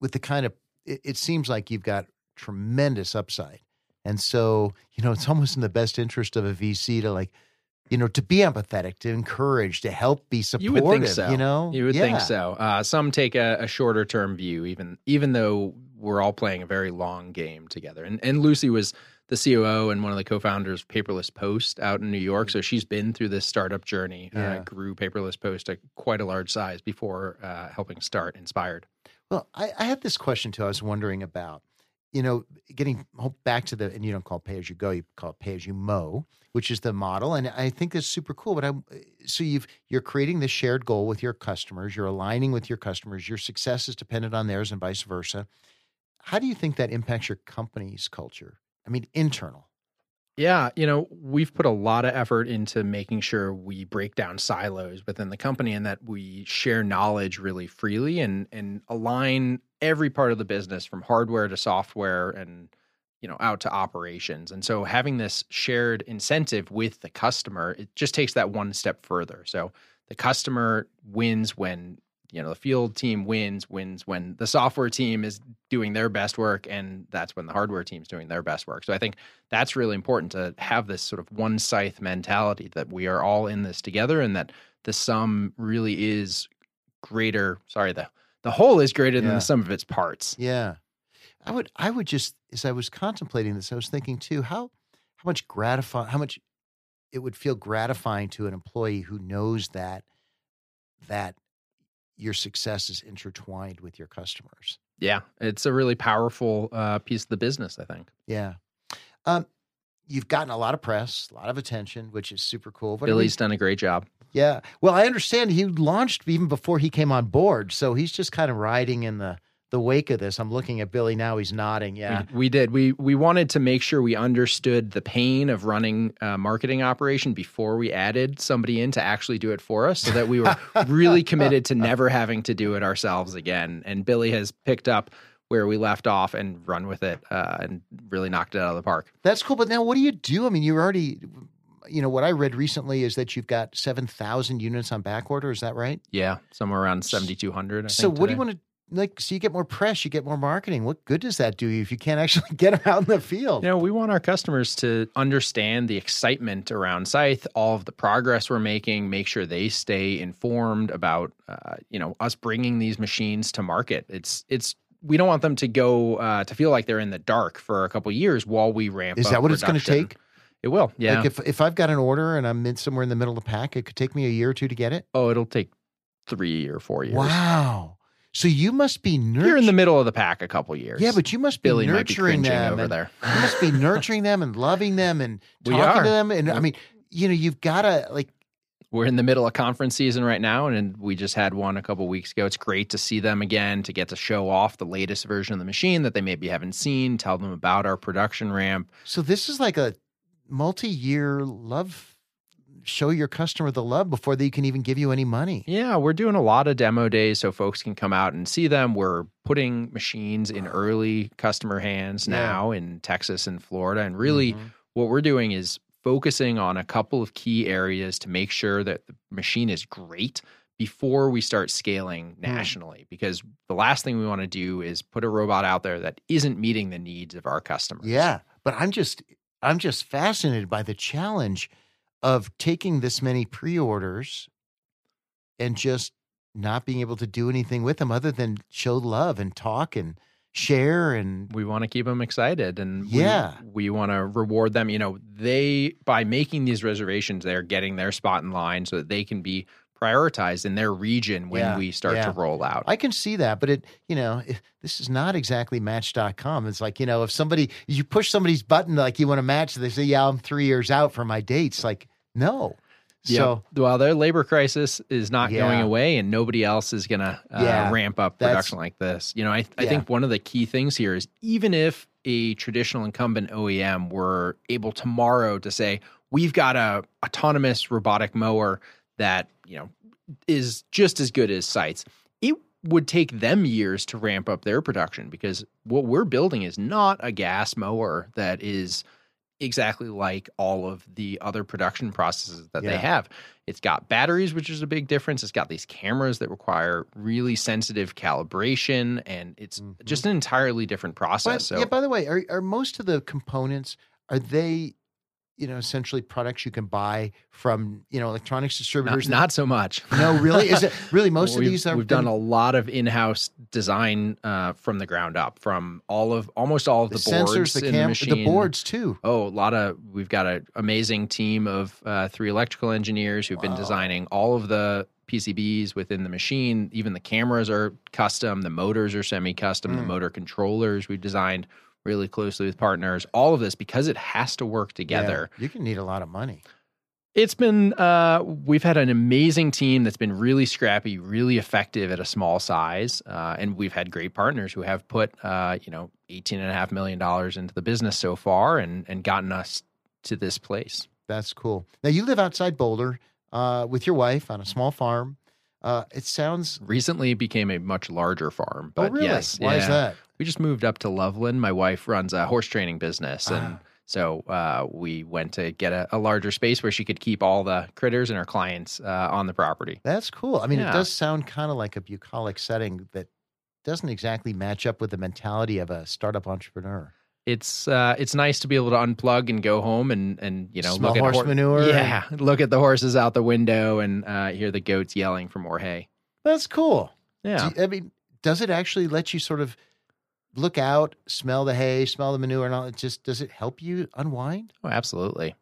[0.00, 0.52] with the kind of
[0.84, 2.06] it, it seems like you've got
[2.36, 3.60] tremendous upside,
[4.04, 7.30] and so you know it's almost in the best interest of a VC to like.
[7.90, 10.62] You know, to be empathetic, to encourage, to help, be supportive.
[10.62, 11.30] You would think so.
[11.30, 12.02] You know, You would Yeah.
[12.02, 12.52] think so.
[12.58, 16.66] Uh, some take a, a shorter term view, even even though we're all playing a
[16.66, 18.04] very long game together.
[18.04, 18.92] And and Lucy was
[19.28, 22.60] the COO and one of the co-founders of Paperless Post out in New York, so
[22.60, 24.30] she's been through this startup journey.
[24.34, 24.56] Yeah.
[24.56, 28.84] Uh, grew Paperless Post to quite a large size before uh, helping start Inspired.
[29.30, 30.64] Well, I, I had this question too.
[30.64, 31.62] I was wondering about,
[32.12, 32.44] you know,
[32.74, 33.06] getting
[33.44, 35.54] back to the, and you don't call pay as you go, you call it pay
[35.54, 38.54] as you mow, which is the model, and I think that's super cool.
[38.54, 38.84] But I'm
[39.26, 43.28] so you've you're creating this shared goal with your customers, you're aligning with your customers,
[43.28, 45.46] your success is dependent on theirs, and vice versa.
[46.22, 48.58] How do you think that impacts your company's culture?
[48.86, 49.68] I mean, internal.
[50.38, 54.38] Yeah, you know, we've put a lot of effort into making sure we break down
[54.38, 60.10] silos within the company and that we share knowledge really freely and and align every
[60.10, 62.68] part of the business from hardware to software and
[63.20, 64.52] you know out to operations.
[64.52, 69.04] And so having this shared incentive with the customer, it just takes that one step
[69.04, 69.42] further.
[69.46, 69.72] So
[70.08, 71.98] the customer wins when
[72.30, 76.36] you know the field team wins wins when the software team is doing their best
[76.36, 79.16] work and that's when the hardware team's doing their best work so i think
[79.48, 83.46] that's really important to have this sort of one scythe mentality that we are all
[83.46, 84.52] in this together and that
[84.84, 86.48] the sum really is
[87.02, 88.08] greater sorry the
[88.42, 89.34] the whole is greater than Yeah.
[89.36, 90.76] the sum of its parts Yeah,
[91.44, 91.70] I would.
[91.76, 94.70] I would just as I was contemplating this, I was thinking too how
[95.16, 96.38] how much gratifying, how much
[97.12, 100.04] it would feel gratifying to an employee who knows that
[101.08, 101.34] that
[102.16, 104.78] your success is intertwined with your customers.
[104.98, 108.54] yeah it's a really powerful uh, piece of the business i think Yeah.
[109.24, 109.46] Um,
[110.08, 112.92] you've gotten a lot of press, a lot of attention, which is super cool.
[112.92, 114.06] What we- billy's done a great job
[114.38, 114.60] yeah.
[114.80, 118.50] Well, I understand he launched even before he came on board, so he's just kind
[118.50, 119.38] of riding in the
[119.70, 120.38] the wake of this.
[120.40, 121.96] I'm looking at Billy now; he's nodding.
[121.96, 122.22] Yeah.
[122.32, 122.70] We, we did.
[122.70, 127.34] We we wanted to make sure we understood the pain of running a marketing operation
[127.34, 130.56] before we added somebody in to actually do it for us, so that we were
[130.86, 133.82] really committed to never having to do it ourselves again.
[133.84, 135.10] And Billy has picked up
[135.48, 138.76] where we left off and run with it uh, and really knocked it out of
[138.76, 139.10] the park.
[139.22, 139.56] That's cool.
[139.56, 140.46] But now, what do you do?
[140.46, 141.20] I mean, you're already,
[141.88, 145.50] you know, what I read recently is that you've got 7,000 units on back order.
[145.50, 146.00] Is that right?
[146.10, 147.90] Yeah, somewhere around seventy two hundred.
[147.90, 148.58] So, what do you want to,
[148.90, 150.84] like, so you get more press, you get more marketing.
[150.84, 153.20] What good does that do you if you can't actually get them out in the
[153.20, 153.64] field?
[153.64, 157.92] You know, we want our customers to understand the excitement around Scythe, all of the
[157.92, 162.98] progress we're making, make sure they stay informed about, uh, you know, us bringing these
[162.98, 164.06] machines to market.
[164.08, 167.18] It's it's we don't want them to go uh, to feel like they're in the
[167.18, 169.18] dark for a couple years while we ramp.
[169.18, 170.16] Is that what it's going to take?
[170.62, 170.92] It will.
[170.98, 171.16] Yeah.
[171.18, 173.44] Like, if, if I've got an order and I'm in somewhere in the middle of
[173.44, 175.06] the pack, it could take me a year or two to get it.
[175.14, 175.70] oh, it'll take
[176.26, 177.16] three or four years.
[177.16, 177.96] Wow.
[178.32, 179.46] So, you must be nurturing.
[179.48, 181.00] You're in the middle of the pack a couple years.
[181.00, 182.74] Yeah, but you must be Billy might be nurturing them.
[182.74, 183.10] over and- there.
[183.22, 186.30] You must be nurturing them and loving them and talking to them.
[186.30, 186.74] And I mean,
[187.10, 188.28] you know, you've got to like
[188.90, 191.82] we're in the middle of conference season right now, and we just had one a
[191.82, 192.46] couple weeks ago.
[192.46, 195.58] It's great to see them again, to get to show off the latest version of
[195.58, 198.90] the machine that they maybe haven't seen, tell them about our production ramp.
[199.04, 199.94] So this is like a
[200.48, 202.14] multi-year love
[202.84, 205.62] show your customer the love before they can even give you any money.
[205.66, 208.66] Yeah, we're doing a lot of demo days so folks can come out and see
[208.66, 208.94] them.
[208.94, 212.36] We're putting machines in early customer hands Yeah.
[212.36, 214.02] now in Texas and Florida.
[214.02, 214.72] And really, Mhm.
[214.94, 219.06] what we're doing is focusing on a couple of key areas to make sure that
[219.06, 220.40] the machine is great
[220.78, 222.40] before we start scaling Hmm.
[222.42, 223.06] nationally.
[223.10, 226.22] Because the last thing we want to do is put a robot out there that
[226.28, 228.06] isn't meeting the needs of our customers.
[228.06, 229.22] Yeah, but I'm just
[229.62, 231.70] I'm just fascinated by the challenge
[232.22, 234.48] of taking this many pre-orders
[235.58, 236.12] and just
[236.54, 240.18] not being able to do anything with them other than show love and talk and
[240.52, 243.54] share and we want to keep them excited and Yeah.
[243.62, 247.96] we, we want to reward them you know they by making these reservations they're getting
[247.96, 249.66] their spot in line so that they can be
[250.00, 252.26] prioritized in their region when Yeah, we start yeah.
[252.26, 255.34] to roll out I can see that, but it, you know, it- this is not
[255.34, 256.66] exactly match.com.
[256.68, 259.74] It's like, you know, if somebody, you push somebody's button, like you want to match,
[259.74, 261.82] they say, yeah, I'm three years out for my dates.
[261.82, 262.76] Like, no.
[263.24, 267.38] So, while their labor crisis is not going away and nobody else is going to
[267.52, 270.38] uh, Yeah, ramp up production like this you know I, I think one of the
[270.38, 276.00] key things here is even if a traditional incumbent oem were able tomorrow to say
[276.30, 278.80] we've got a autonomous robotic mower
[279.18, 279.88] that you know
[280.46, 282.04] is just as good as Scythe
[282.42, 282.54] it
[282.84, 287.18] would take them years to ramp up their production because what we're building is not
[287.20, 289.02] a gas mower that is
[289.60, 292.90] exactly like all of the other production processes that Yeah.
[292.90, 293.28] they have.
[293.66, 295.42] It's got batteries, which is a big difference.
[295.42, 300.04] It's got these cameras that require really sensitive calibration, and it's Mhm.
[300.04, 301.54] just an entirely different process.
[301.54, 303.96] but, so yeah, by the way, are, are most of the components,
[304.28, 304.94] are they,
[305.58, 309.28] you know, essentially products you can buy from, you know, electronics distributors?
[309.28, 310.02] not so much.
[310.12, 310.70] no, really?
[310.70, 311.96] Is it really most of these are?
[311.96, 316.48] we've done a lot of in-house design uh, from the ground up, from all of
[316.56, 318.44] almost all of the, the, sensors, boards the in cam, the machine.
[318.44, 319.18] boards too.
[319.24, 323.60] Oh, a lot of we've got an amazing team of uh, three electrical engineers who've
[323.60, 326.88] been designing all of the PCBs within the machine.
[326.92, 330.06] Even the cameras are custom, the motors are semi-custom, the Mm.
[330.06, 331.66] motor controllers we've designed
[332.04, 333.26] really closely with partners.
[333.32, 335.50] All of this because it has to work together.
[335.58, 336.62] Yeah, you can need a lot of money.
[337.34, 342.18] It's been uh, we've had an amazing team that's been really scrappy, really effective at
[342.18, 346.10] a small size, uh, and we've had great partners who have put uh, you know
[346.28, 349.82] eighteen and a half million dollars into the business so far, and and gotten us
[350.24, 351.06] to this place.
[351.28, 351.86] That's cool.
[352.02, 353.20] Now you live outside Boulder
[353.52, 355.36] uh, with your wife on a small farm.
[355.82, 356.78] Uh, it sounds.
[356.82, 359.26] Recently became a much larger farm, but oh, really?
[359.26, 360.16] yes, Why is that?
[360.38, 361.60] We just moved up to Loveland.
[361.60, 363.78] My wife runs a horse training business, and Ah.
[364.06, 367.62] so uh, we went to get a, a larger space where she could keep all
[367.64, 370.00] the critters and her clients uh, on the property.
[370.04, 370.60] That's cool.
[370.60, 373.28] I mean, it does sound kind of like a bucolic setting that
[373.84, 377.14] doesn't exactly match up with the mentality of a startup entrepreneur.
[377.48, 380.82] It's uh it's nice to be able to unplug and go home and and you
[380.82, 384.24] know Smell look at horse manure Yeah, look at the horses out the window and
[384.26, 386.08] uh, hear the goats yelling for more hay.
[386.44, 387.10] That's cool.
[387.42, 388.10] Yeah, you- I mean,
[388.42, 389.76] does it actually let you sort of
[390.54, 392.84] look out, smell the hay, smell the manure, and all?
[392.84, 394.72] It just does it help you unwind?
[394.84, 395.54] oh, absolutely.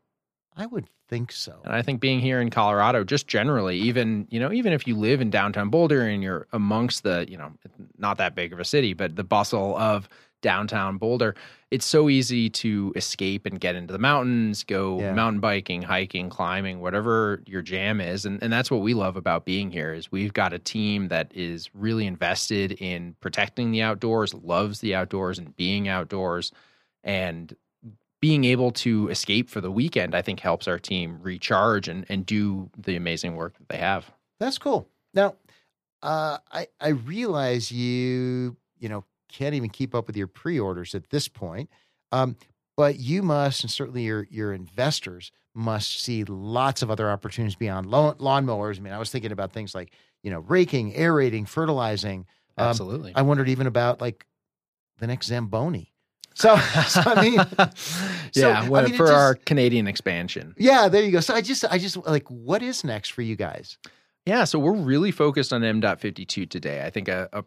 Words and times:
I 0.57 0.67
would 0.67 0.89
think 1.09 1.31
so. 1.33 1.61
And 1.65 1.73
I 1.75 1.83
think 1.83 2.01
being 2.01 2.19
here 2.19 2.41
in 2.41 2.51
Colorado, 2.51 3.05
just 3.05 3.29
generally, 3.29 3.77
even 3.79 4.27
you 4.31 4.41
know, 4.41 4.51
even 4.53 4.73
if 4.73 4.87
you 4.89 4.97
live 4.97 5.21
in 5.21 5.31
downtown 5.31 5.69
Boulder 5.71 6.03
and 6.03 6.23
you're 6.23 6.47
amongst 6.53 7.03
the 7.05 7.27
you 7.29 7.37
know, 7.37 7.53
not 7.99 8.19
that 8.19 8.35
big 8.35 8.53
of 8.53 8.59
a 8.59 8.65
city, 8.65 8.93
but 8.95 9.15
the 9.17 9.23
bustle 9.25 9.77
of 9.77 10.09
downtown 10.47 10.97
Boulder, 10.97 11.35
it's 11.73 11.85
so 11.85 12.09
easy 12.09 12.49
to 12.51 12.93
escape 12.95 13.47
and 13.47 13.59
get 13.59 13.75
into 13.75 13.93
the 13.93 13.99
mountains, 13.99 14.63
go 14.63 15.01
Yeah. 15.01 15.13
mountain 15.13 15.41
biking, 15.41 15.83
hiking, 15.83 16.31
climbing, 16.31 16.81
whatever 16.81 17.43
your 17.47 17.63
jam 17.63 18.01
is. 18.01 18.25
And 18.25 18.41
and 18.43 18.53
that's 18.53 18.71
what 18.71 18.81
we 18.83 18.95
love 18.95 19.17
about 19.17 19.45
being 19.45 19.73
here 19.73 19.93
is 19.93 20.13
we've 20.13 20.33
got 20.33 20.53
a 20.53 20.59
team 20.61 21.09
that 21.09 21.33
is 21.35 21.69
really 21.75 22.07
invested 22.07 22.73
in 22.73 23.17
protecting 23.21 23.73
the 23.73 23.83
outdoors, 23.83 24.33
loves 24.35 24.81
the 24.81 24.95
outdoors 24.95 25.39
and 25.41 25.57
being 25.57 25.89
outdoors 25.89 26.53
and 27.03 27.57
being 28.21 28.45
able 28.45 28.71
to 28.71 29.09
escape 29.09 29.51
for 29.51 29.61
the 29.61 29.71
weekend, 29.71 30.15
I 30.15 30.23
think 30.23 30.41
helps 30.41 30.67
our 30.69 30.79
team 30.79 31.19
recharge 31.21 31.87
and, 31.89 32.07
and 32.09 32.25
do 32.25 32.71
the 32.79 32.97
amazing 32.97 33.37
work 33.37 33.59
that 33.59 33.69
they 33.69 33.77
have. 33.79 34.11
That's 34.41 34.59
cool. 34.59 34.89
Now, 35.13 35.35
uh, 36.03 36.39
I 36.53 36.69
I 36.81 36.89
realize 36.91 37.73
you 37.73 38.57
you 38.79 38.89
know 38.89 39.05
can't 39.29 39.55
even 39.55 39.71
keep 39.71 39.95
up 39.95 40.07
with 40.07 40.17
your 40.17 40.27
pre-orders 40.27 40.95
at 40.95 41.11
this 41.11 41.29
point, 41.29 41.71
um, 42.13 42.37
but 42.77 42.99
you 42.99 43.23
must, 43.23 43.63
and 43.63 43.71
certainly 43.71 44.03
your 44.03 44.27
your 44.31 44.53
investors 44.53 45.33
must 45.55 46.03
see 46.03 46.25
lots 46.25 46.83
of 46.83 46.91
other 46.91 47.11
opportunities 47.11 47.57
beyond 47.57 47.87
lawn 47.87 48.15
lawnmowers. 48.17 48.79
I 48.79 48.81
mean, 48.81 48.93
I 48.93 48.99
was 48.99 49.11
thinking 49.11 49.33
about 49.33 49.53
things 49.53 49.75
like 49.75 49.93
you 50.23 50.31
know 50.31 50.41
raking, 50.41 50.95
aerating, 50.95 51.47
fertilizing. 51.47 52.27
Um, 52.59 52.69
Absolutely. 52.69 53.13
I 53.15 53.23
wondered 53.23 53.49
even 53.49 53.67
about 53.67 54.01
like 54.01 54.27
the 54.99 55.07
next 55.07 55.27
Zamboni. 55.27 55.93
So, 56.35 56.57
so 56.89 57.03
I 57.07 57.23
mean, 57.23 57.39
so, 57.75 58.49
yeah, 58.49 58.61
I 58.61 58.83
mean, 58.83 58.95
for 58.95 59.07
just- 59.07 59.13
our 59.13 59.35
Canadian 59.35 59.87
expansion. 59.87 60.55
yeah, 60.59 60.89
there 60.89 61.03
you 61.03 61.11
go. 61.13 61.21
So 61.21 61.35
I 61.35 61.41
just 61.41 61.65
I 61.65 61.79
just 61.79 61.97
like 62.07 62.29
what 62.29 62.63
is 62.63 62.85
next 62.85 63.11
for 63.13 63.23
you 63.23 63.37
guys? 63.37 63.79
Yeah, 64.27 64.43
so 64.45 64.59
we're 64.59 64.75
really 64.75 65.13
focused 65.13 65.53
on 65.53 65.63
M.52 65.63 66.51
today. 66.51 66.85
I 66.85 66.91
think 66.91 67.07
a, 67.07 67.29
a 67.33 67.45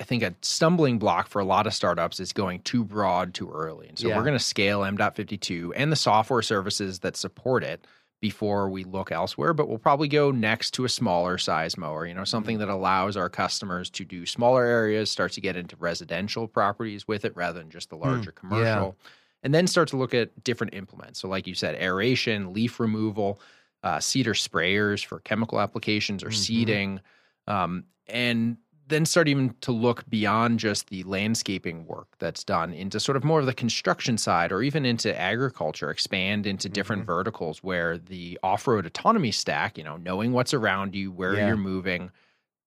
I 0.00 0.04
think 0.04 0.22
a 0.22 0.34
stumbling 0.42 0.98
block 0.98 1.28
for 1.28 1.40
a 1.40 1.44
lot 1.44 1.66
of 1.66 1.74
startups 1.74 2.18
is 2.18 2.32
going 2.32 2.60
too 2.62 2.84
broad 2.84 3.34
too 3.34 3.50
early. 3.50 3.88
And 3.88 3.98
so 3.98 4.08
Yeah. 4.08 4.16
we're 4.16 4.24
going 4.24 4.38
to 4.38 4.42
scale 4.44 4.82
M.52 4.84 5.72
and 5.76 5.92
the 5.92 5.96
software 5.96 6.42
services 6.42 7.00
that 7.00 7.16
support 7.16 7.62
it 7.62 7.86
before 8.20 8.68
we 8.68 8.84
look 8.84 9.10
elsewhere, 9.12 9.52
but 9.52 9.68
we'll 9.68 9.78
probably 9.78 10.06
go 10.08 10.30
next 10.30 10.72
to 10.72 10.84
a 10.84 10.88
smaller 10.88 11.38
size 11.38 11.76
mower, 11.76 12.06
you 12.06 12.14
know, 12.14 12.24
something 12.24 12.58
that 12.58 12.68
allows 12.68 13.16
our 13.16 13.28
customers 13.28 13.90
to 13.90 14.04
do 14.04 14.26
smaller 14.26 14.64
areas, 14.64 15.10
start 15.10 15.32
to 15.32 15.40
get 15.40 15.56
into 15.56 15.76
residential 15.76 16.46
properties 16.46 17.06
with 17.08 17.24
it 17.24 17.34
rather 17.36 17.58
than 17.58 17.70
just 17.70 17.90
the 17.90 17.96
larger 17.96 18.30
commercial. 18.32 18.96
and 19.44 19.52
then 19.52 19.66
start 19.66 19.88
to 19.88 19.96
look 19.96 20.14
at 20.14 20.44
different 20.44 20.72
implements. 20.72 21.18
So, 21.18 21.28
like 21.28 21.48
you 21.48 21.54
said, 21.56 21.74
aeration, 21.74 22.52
leaf 22.52 22.78
removal, 22.78 23.40
uh, 23.82 23.98
seeder 23.98 24.34
sprayers 24.34 25.04
for 25.04 25.18
chemical 25.18 25.60
applications 25.60 26.22
or 26.22 26.30
Mhm. 26.30 26.34
seeding, 26.36 27.00
um, 27.48 27.86
and 28.06 28.56
then 28.88 29.06
start 29.06 29.28
even 29.28 29.54
to 29.60 29.72
look 29.72 30.08
beyond 30.10 30.58
just 30.58 30.88
the 30.88 31.02
landscaping 31.04 31.86
work 31.86 32.08
that's 32.18 32.44
done 32.44 32.72
into 32.72 32.98
sort 33.00 33.16
of 33.16 33.24
more 33.24 33.40
of 33.40 33.46
the 33.46 33.54
construction 33.54 34.18
side 34.18 34.52
or 34.52 34.62
even 34.62 34.84
into 34.84 35.18
agriculture, 35.18 35.90
expand 35.90 36.46
into 36.46 36.68
different 36.68 37.02
Mhm. 37.02 37.06
verticals 37.06 37.62
where 37.62 37.96
the 37.96 38.38
off 38.42 38.66
road 38.66 38.84
autonomy 38.84 39.30
stack, 39.32 39.78
you 39.78 39.84
know, 39.84 39.96
knowing 39.96 40.32
what's 40.32 40.52
around 40.52 40.94
you, 40.94 41.10
where 41.12 41.34
Yeah. 41.34 41.48
you're 41.48 41.56
moving, 41.56 42.10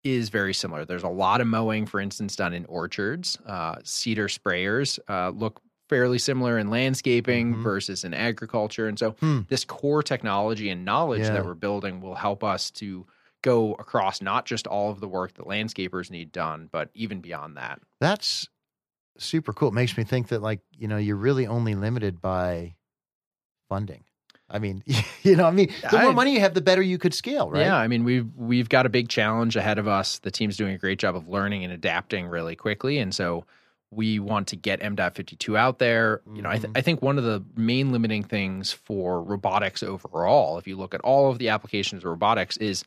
is 0.03 0.30
very 0.30 0.53
similar. 0.53 0.86
There's 0.86 1.03
a 1.03 1.09
lot 1.09 1.41
of 1.41 1.47
mowing, 1.47 1.86
for 1.86 1.99
instance, 1.99 2.36
done 2.36 2.53
in 2.53 2.66
orchards. 2.68 3.38
Uh, 3.45 3.76
seeder 3.84 4.28
sprayers 4.28 4.99
uh, 5.09 5.30
look 5.30 5.61
fairly 5.89 6.18
similar 6.20 6.57
in 6.57 6.70
landscaping 6.70 7.55
Mhm. 7.55 7.63
versus 7.63 8.03
in 8.03 8.13
agriculture. 8.13 8.88
And 8.88 8.97
so, 8.97 9.11
Hmm. 9.20 9.41
this 9.49 9.66
core 9.66 10.01
technology 10.03 10.70
and 10.70 10.86
knowledge 10.86 11.24
Yeah. 11.24 11.32
that 11.32 11.45
we're 11.45 11.53
building 11.55 12.01
will 12.01 12.16
help 12.16 12.43
us 12.43 12.72
to 12.72 13.05
go 13.46 13.74
across 13.74 14.22
not 14.24 14.46
just 14.48 14.66
all 14.66 14.89
of 14.89 15.00
the 15.00 15.08
work 15.08 15.36
that 15.36 15.46
landscapers 15.46 16.10
need 16.10 16.32
done, 16.32 16.68
but 16.72 16.89
even 16.96 17.22
beyond 17.22 17.56
that. 17.58 17.80
That's 18.02 18.50
super 19.20 19.54
cool. 19.54 19.68
It 19.70 19.76
makes 19.76 19.96
me 19.96 20.04
think 20.04 20.30
that, 20.30 20.41
like, 20.41 20.62
you 20.76 20.88
know, 20.88 20.98
you're 20.98 21.16
really 21.16 21.46
only 21.46 21.76
limited 21.76 22.20
by 22.20 22.74
funding. 23.70 24.04
I 24.50 24.58
mean, 24.60 24.84
you 25.24 25.36
know, 25.36 25.46
I 25.46 25.52
mean, 25.52 25.72
the 25.91 25.98
more 26.00 26.10
I- 26.12 26.14
money 26.14 26.34
you 26.34 26.39
have, 26.39 26.56
the 26.56 26.62
better 26.62 26.82
you 26.82 26.98
could 26.98 27.14
scale, 27.14 27.50
right? 27.52 27.62
Yeah, 27.66 27.76
I 27.78 27.88
mean 27.88 28.04
we've 28.04 28.28
we've 28.36 28.68
got 28.70 28.86
a 28.86 28.89
big 28.89 29.10
challenge 29.10 29.56
ahead 29.56 29.78
of 29.80 29.88
us. 29.88 30.20
The 30.20 30.32
team's 30.32 30.58
doing 30.58 30.74
a 30.74 30.78
great 30.78 31.00
job 31.00 31.16
of 31.16 31.28
learning 31.28 31.64
and 31.64 31.72
adapting 31.72 32.28
really 32.28 32.56
quickly, 32.56 32.98
and 33.00 33.14
so 33.14 33.46
we 33.91 34.20
want 34.20 34.48
to 34.48 34.56
get 34.56 34.84
M.52 34.84 35.58
out 35.58 35.80
there. 35.80 36.22
You 36.34 36.41
know, 36.41 36.50
I, 36.50 36.58
th- 36.58 36.70
Mhm. 36.74 36.78
I 36.78 36.82
think 36.82 37.02
one 37.02 37.18
of 37.18 37.24
the 37.24 37.43
main 37.56 37.91
limiting 37.91 38.24
things 38.24 38.72
for 38.74 39.22
robotics 39.24 39.82
overall, 39.84 40.58
if 40.58 40.68
you 40.68 40.76
look 40.76 40.93
at 40.93 41.02
all 41.02 41.32
of 41.32 41.38
the 41.39 41.50
applications 41.50 42.04
of 42.04 42.10
robotics, 42.10 42.58
is 42.58 42.84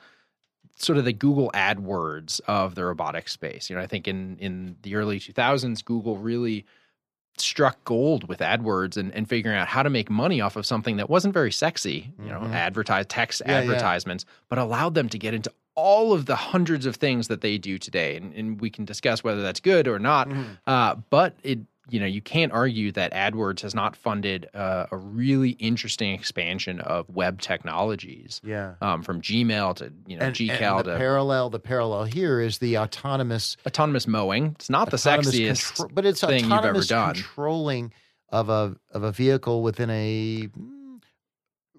sort 0.78 0.98
of 0.98 1.04
the 1.04 1.12
Google 1.12 1.50
AdWords 1.54 2.40
of 2.46 2.74
the 2.74 2.84
robotic 2.84 3.28
space. 3.28 3.68
You 3.68 3.76
know, 3.76 3.82
I 3.82 3.86
think 3.86 4.06
in 4.08 4.36
in 4.38 4.76
the 4.82 4.94
early 4.94 5.18
2000s, 5.18 5.84
Google 5.84 6.16
really 6.16 6.64
struck 7.36 7.82
gold 7.84 8.26
with 8.28 8.40
AdWords 8.40 8.96
and, 8.96 9.14
and 9.14 9.28
figuring 9.28 9.56
out 9.56 9.68
how 9.68 9.82
to 9.84 9.90
make 9.90 10.10
money 10.10 10.40
off 10.40 10.56
of 10.56 10.66
something 10.66 10.96
that 10.96 11.08
wasn't 11.08 11.32
very 11.32 11.52
sexy, 11.52 12.12
you 12.20 12.28
know, 12.30 12.40
Mhm. 12.40 12.52
advertise 12.52 13.06
text 13.08 13.42
Yeah, 13.46 13.52
yeah. 13.52 13.58
advertisements, 13.60 14.24
but 14.48 14.58
allowed 14.58 14.94
them 14.94 15.08
to 15.10 15.18
get 15.18 15.34
into 15.34 15.52
all 15.76 16.12
of 16.12 16.26
the 16.26 16.34
hundreds 16.34 16.84
of 16.84 16.96
things 16.96 17.28
that 17.28 17.40
they 17.40 17.56
do 17.56 17.78
today. 17.78 18.16
And, 18.16 18.34
and 18.34 18.60
we 18.60 18.70
can 18.70 18.84
discuss 18.84 19.22
whether 19.22 19.40
that's 19.40 19.60
good 19.60 19.86
or 19.86 20.00
not. 20.00 20.28
Mhm. 20.28 20.44
Uh, 20.66 20.96
but 21.10 21.34
it, 21.44 21.60
you 21.91 21.99
know, 22.01 22.07
you 22.07 22.20
can't 22.20 22.53
argue 22.53 22.93
that 22.93 23.12
AdWords 23.12 23.61
has 23.61 23.74
not 23.74 23.97
funded 23.97 24.49
uh, 24.55 24.86
a 24.91 24.97
really 24.97 25.51
interesting 25.51 26.12
expansion 26.12 26.80
of 26.80 27.09
web 27.09 27.41
technologies, 27.41 28.41
Yeah. 28.45 28.74
um, 28.80 29.03
from 29.03 29.20
Gmail 29.22 29.76
to 29.76 29.93
you 30.07 30.16
know 30.18 30.26
And, 30.26 30.34
GCal 30.34 30.78
and 30.78 30.86
the 30.86 30.93
to 30.93 30.99
parallel, 30.99 31.51
the 31.51 31.59
parallel 31.61 32.05
here 32.05 32.41
is 32.41 32.59
the 32.59 32.78
autonomous, 32.78 33.57
autonomous 33.66 34.07
mowing. 34.07 34.53
It's 34.57 34.68
not 34.70 34.91
the 34.91 34.97
sexiest. 34.99 35.76
contro- 35.76 35.95
but 35.95 36.05
it's 36.07 36.20
thing 36.20 36.45
you've 36.45 36.53
ever 36.53 36.59
autonomous 36.59 36.86
done. 36.89 37.14
controlling 37.14 37.93
of 38.30 38.49
a 38.51 38.76
of 38.93 39.03
a 39.05 39.11
vehicle 39.12 39.62
within 39.62 39.89
a 39.91 40.49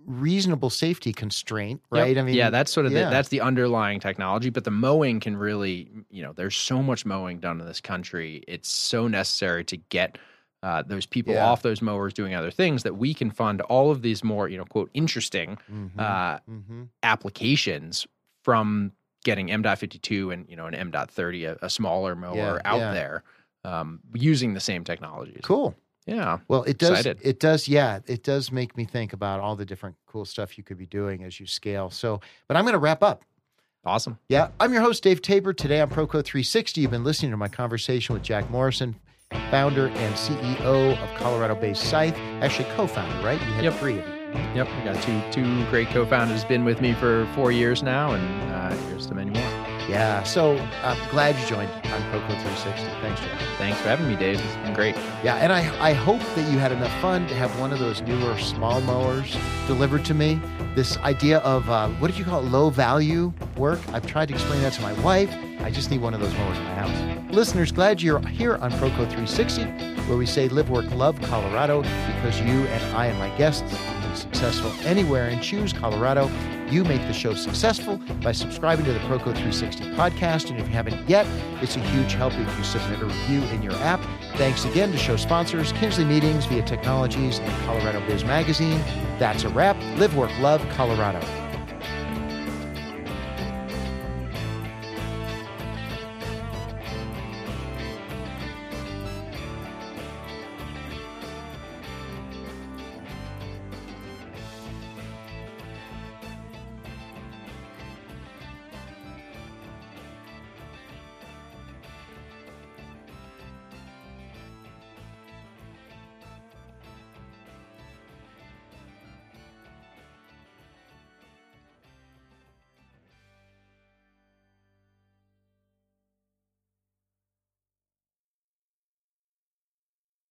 reasonable 0.09 0.69
safety 0.69 1.13
constraint, 1.13 1.81
Yep. 1.93 2.01
right? 2.03 2.17
I 2.17 2.21
mean, 2.23 2.35
yeah, 2.35 2.49
that's 2.49 2.71
sort 2.71 2.85
of 2.87 2.91
yeah. 2.91 3.05
the, 3.05 3.09
that's 3.11 3.29
the 3.29 3.39
underlying 3.41 3.99
technology. 3.99 4.49
But 4.49 4.63
the 4.65 4.71
mowing 4.71 5.19
can 5.19 5.37
really, 5.37 5.89
you 6.09 6.21
know, 6.23 6.33
there's 6.33 6.57
so 6.57 6.81
much 6.83 7.05
mowing 7.05 7.39
done 7.39 7.61
in 7.61 7.67
this 7.67 7.79
country. 7.79 8.43
It's 8.47 8.67
so 8.69 9.07
necessary 9.07 9.63
to 9.65 9.77
get 9.77 10.17
uh, 10.63 10.81
those 10.81 11.05
people 11.05 11.33
Yeah. 11.35 11.45
off 11.45 11.61
those 11.61 11.81
mowers 11.81 12.13
doing 12.13 12.35
other 12.35 12.51
things 12.51 12.83
that 12.83 12.97
we 12.97 13.13
can 13.13 13.31
fund 13.31 13.61
all 13.61 13.91
of 13.91 14.01
these 14.01 14.23
more, 14.25 14.49
you 14.49 14.57
know, 14.57 14.65
quote 14.65 14.89
interesting 14.93 15.57
Mhm, 15.71 15.91
uh, 15.97 16.39
mhm. 16.49 16.89
applications 17.03 18.07
from 18.43 18.91
getting 19.23 19.51
M.52 19.51 20.33
and 20.33 20.49
you 20.49 20.55
know 20.55 20.65
an 20.65 20.73
M.30, 20.73 21.45
a, 21.61 21.65
a 21.65 21.69
smaller 21.69 22.15
mower 22.15 22.35
Yeah, 22.35 22.61
out 22.71 22.93
there 22.93 23.23
um, 23.65 23.99
using 24.13 24.53
the 24.53 24.59
same 24.59 24.83
technologies. 24.83 25.41
cool. 25.43 25.75
Yeah. 26.09 26.39
Well, 26.47 26.63
it 26.63 26.77
does. 26.77 26.91
Excited. 26.91 27.19
It 27.21 27.39
does. 27.39 27.67
Yeah, 27.67 27.99
it 28.07 28.23
does 28.23 28.51
make 28.51 28.75
me 28.75 28.85
think 28.85 29.13
about 29.13 29.39
all 29.39 29.55
the 29.55 29.65
different 29.65 29.95
cool 30.07 30.25
stuff 30.25 30.57
you 30.57 30.63
could 30.63 30.77
be 30.77 30.85
doing 30.85 31.23
as 31.23 31.39
you 31.39 31.45
scale. 31.45 31.89
So, 31.89 32.19
but 32.47 32.57
I'm 32.57 32.63
going 32.63 32.73
to 32.73 32.79
wrap 32.79 33.03
up. 33.03 33.23
Awesome. 33.85 34.17
Yeah, 34.27 34.49
I'm 34.59 34.73
your 34.73 34.81
host, 34.81 35.03
Dave 35.03 35.21
Tabor. 35.21 35.53
Today 35.53 35.79
on 35.81 35.89
Proco 35.89 36.23
360, 36.23 36.81
you've 36.81 36.91
been 36.91 37.03
listening 37.03 37.31
to 37.31 37.37
my 37.37 37.47
conversation 37.47 38.13
with 38.13 38.23
Jack 38.23 38.49
Morrison, 38.49 38.95
founder 39.51 39.87
and 39.87 40.15
CEO 40.15 41.01
of 41.01 41.17
Colorado 41.17 41.55
based 41.55 41.83
Scythe. 41.83 42.15
Actually, 42.41 42.67
co 42.75 42.87
founder, 42.87 43.25
right? 43.25 43.39
You 43.39 43.53
had 43.53 43.63
Yep. 43.63 43.73
three 43.75 43.99
of 43.99 44.07
you. 44.07 44.13
Yep. 44.55 44.67
We 44.77 44.83
got 44.83 45.01
two 45.03 45.21
two 45.31 45.65
great 45.69 45.87
co-founders 45.89 46.43
been 46.43 46.63
with 46.65 46.81
me 46.81 46.93
for 46.93 47.25
four 47.33 47.51
years 47.51 47.81
now, 47.81 48.13
and 48.13 48.51
uh, 48.51 48.75
here's 48.89 49.05
to 49.07 49.15
many 49.15 49.31
more. 49.31 49.58
Yeah, 49.89 50.21
so 50.21 50.55
I'm 50.83 51.09
glad 51.09 51.35
you 51.39 51.47
joined 51.47 51.71
on 51.71 52.01
Proco 52.11 52.27
360. 52.27 52.85
Thanks, 53.01 53.21
Jack. 53.21 53.39
Thanks 53.57 53.81
for 53.81 53.87
having 53.87 54.07
me, 54.07 54.15
Dave. 54.15 54.39
It's 54.39 54.55
been 54.57 54.73
great. 54.75 54.95
Yeah, 55.23 55.37
and 55.37 55.51
I, 55.51 55.61
I 55.83 55.93
hope 55.93 56.21
that 56.35 56.51
you 56.51 56.59
had 56.59 56.71
enough 56.71 56.93
fun 57.01 57.27
to 57.27 57.33
have 57.33 57.59
one 57.59 57.73
of 57.73 57.79
those 57.79 58.01
newer 58.03 58.37
small 58.37 58.81
mowers 58.81 59.35
delivered 59.65 60.05
to 60.05 60.13
me. 60.13 60.39
This 60.75 60.97
idea 60.97 61.39
of, 61.39 61.67
uh, 61.71 61.89
what 61.93 62.09
did 62.09 62.19
you 62.19 62.23
call 62.23 62.39
it, 62.45 62.49
low 62.49 62.69
value 62.69 63.33
work? 63.57 63.79
I've 63.91 64.05
tried 64.05 64.27
to 64.27 64.35
explain 64.35 64.61
that 64.61 64.73
to 64.73 64.81
my 64.83 64.93
wife. 65.01 65.35
I 65.61 65.71
just 65.71 65.89
need 65.89 66.01
one 66.01 66.13
of 66.13 66.21
those 66.21 66.33
mowers 66.33 66.57
in 66.57 66.63
my 66.65 66.75
house. 66.75 67.33
Listeners, 67.33 67.71
glad 67.71 67.99
you're 67.99 68.25
here 68.27 68.57
on 68.57 68.71
Proco 68.73 69.09
360, 69.09 69.63
where 70.07 70.17
we 70.17 70.27
say 70.27 70.47
live, 70.49 70.69
work, 70.69 70.89
love 70.91 71.19
Colorado 71.23 71.81
because 71.81 72.39
you 72.41 72.67
and 72.67 72.95
I 72.95 73.07
and 73.07 73.17
my 73.17 73.35
guests 73.37 73.75
can 73.75 74.09
be 74.11 74.15
successful 74.15 74.71
anywhere 74.87 75.29
and 75.29 75.41
choose 75.41 75.73
Colorado. 75.73 76.29
You 76.69 76.83
make 76.83 77.01
the 77.01 77.13
show 77.13 77.33
successful 77.33 77.99
by 78.21 78.31
subscribing 78.31 78.85
to 78.85 78.93
the 78.93 78.99
Proco 78.99 79.25
360 79.25 79.85
podcast. 79.95 80.51
And 80.51 80.59
if 80.59 80.67
you 80.67 80.73
haven't 80.73 81.09
yet, 81.09 81.25
it's 81.63 81.75
a 81.75 81.79
huge 81.79 82.13
help 82.13 82.33
if 82.33 82.57
you 82.57 82.63
submit 82.63 83.01
a 83.01 83.05
review 83.05 83.41
in 83.55 83.63
your 83.63 83.73
app. 83.73 84.01
Thanks 84.35 84.65
again 84.65 84.91
to 84.91 84.97
show 84.97 85.15
sponsors, 85.15 85.71
Kinsley 85.73 86.05
Meetings, 86.05 86.45
Via 86.45 86.61
Technologies, 86.61 87.39
and 87.39 87.65
Colorado 87.65 88.05
Biz 88.07 88.23
Magazine. 88.23 88.79
That's 89.17 89.43
a 89.43 89.49
wrap. 89.49 89.77
Live, 89.97 90.15
work, 90.15 90.31
love 90.39 90.61
Colorado. 90.69 91.48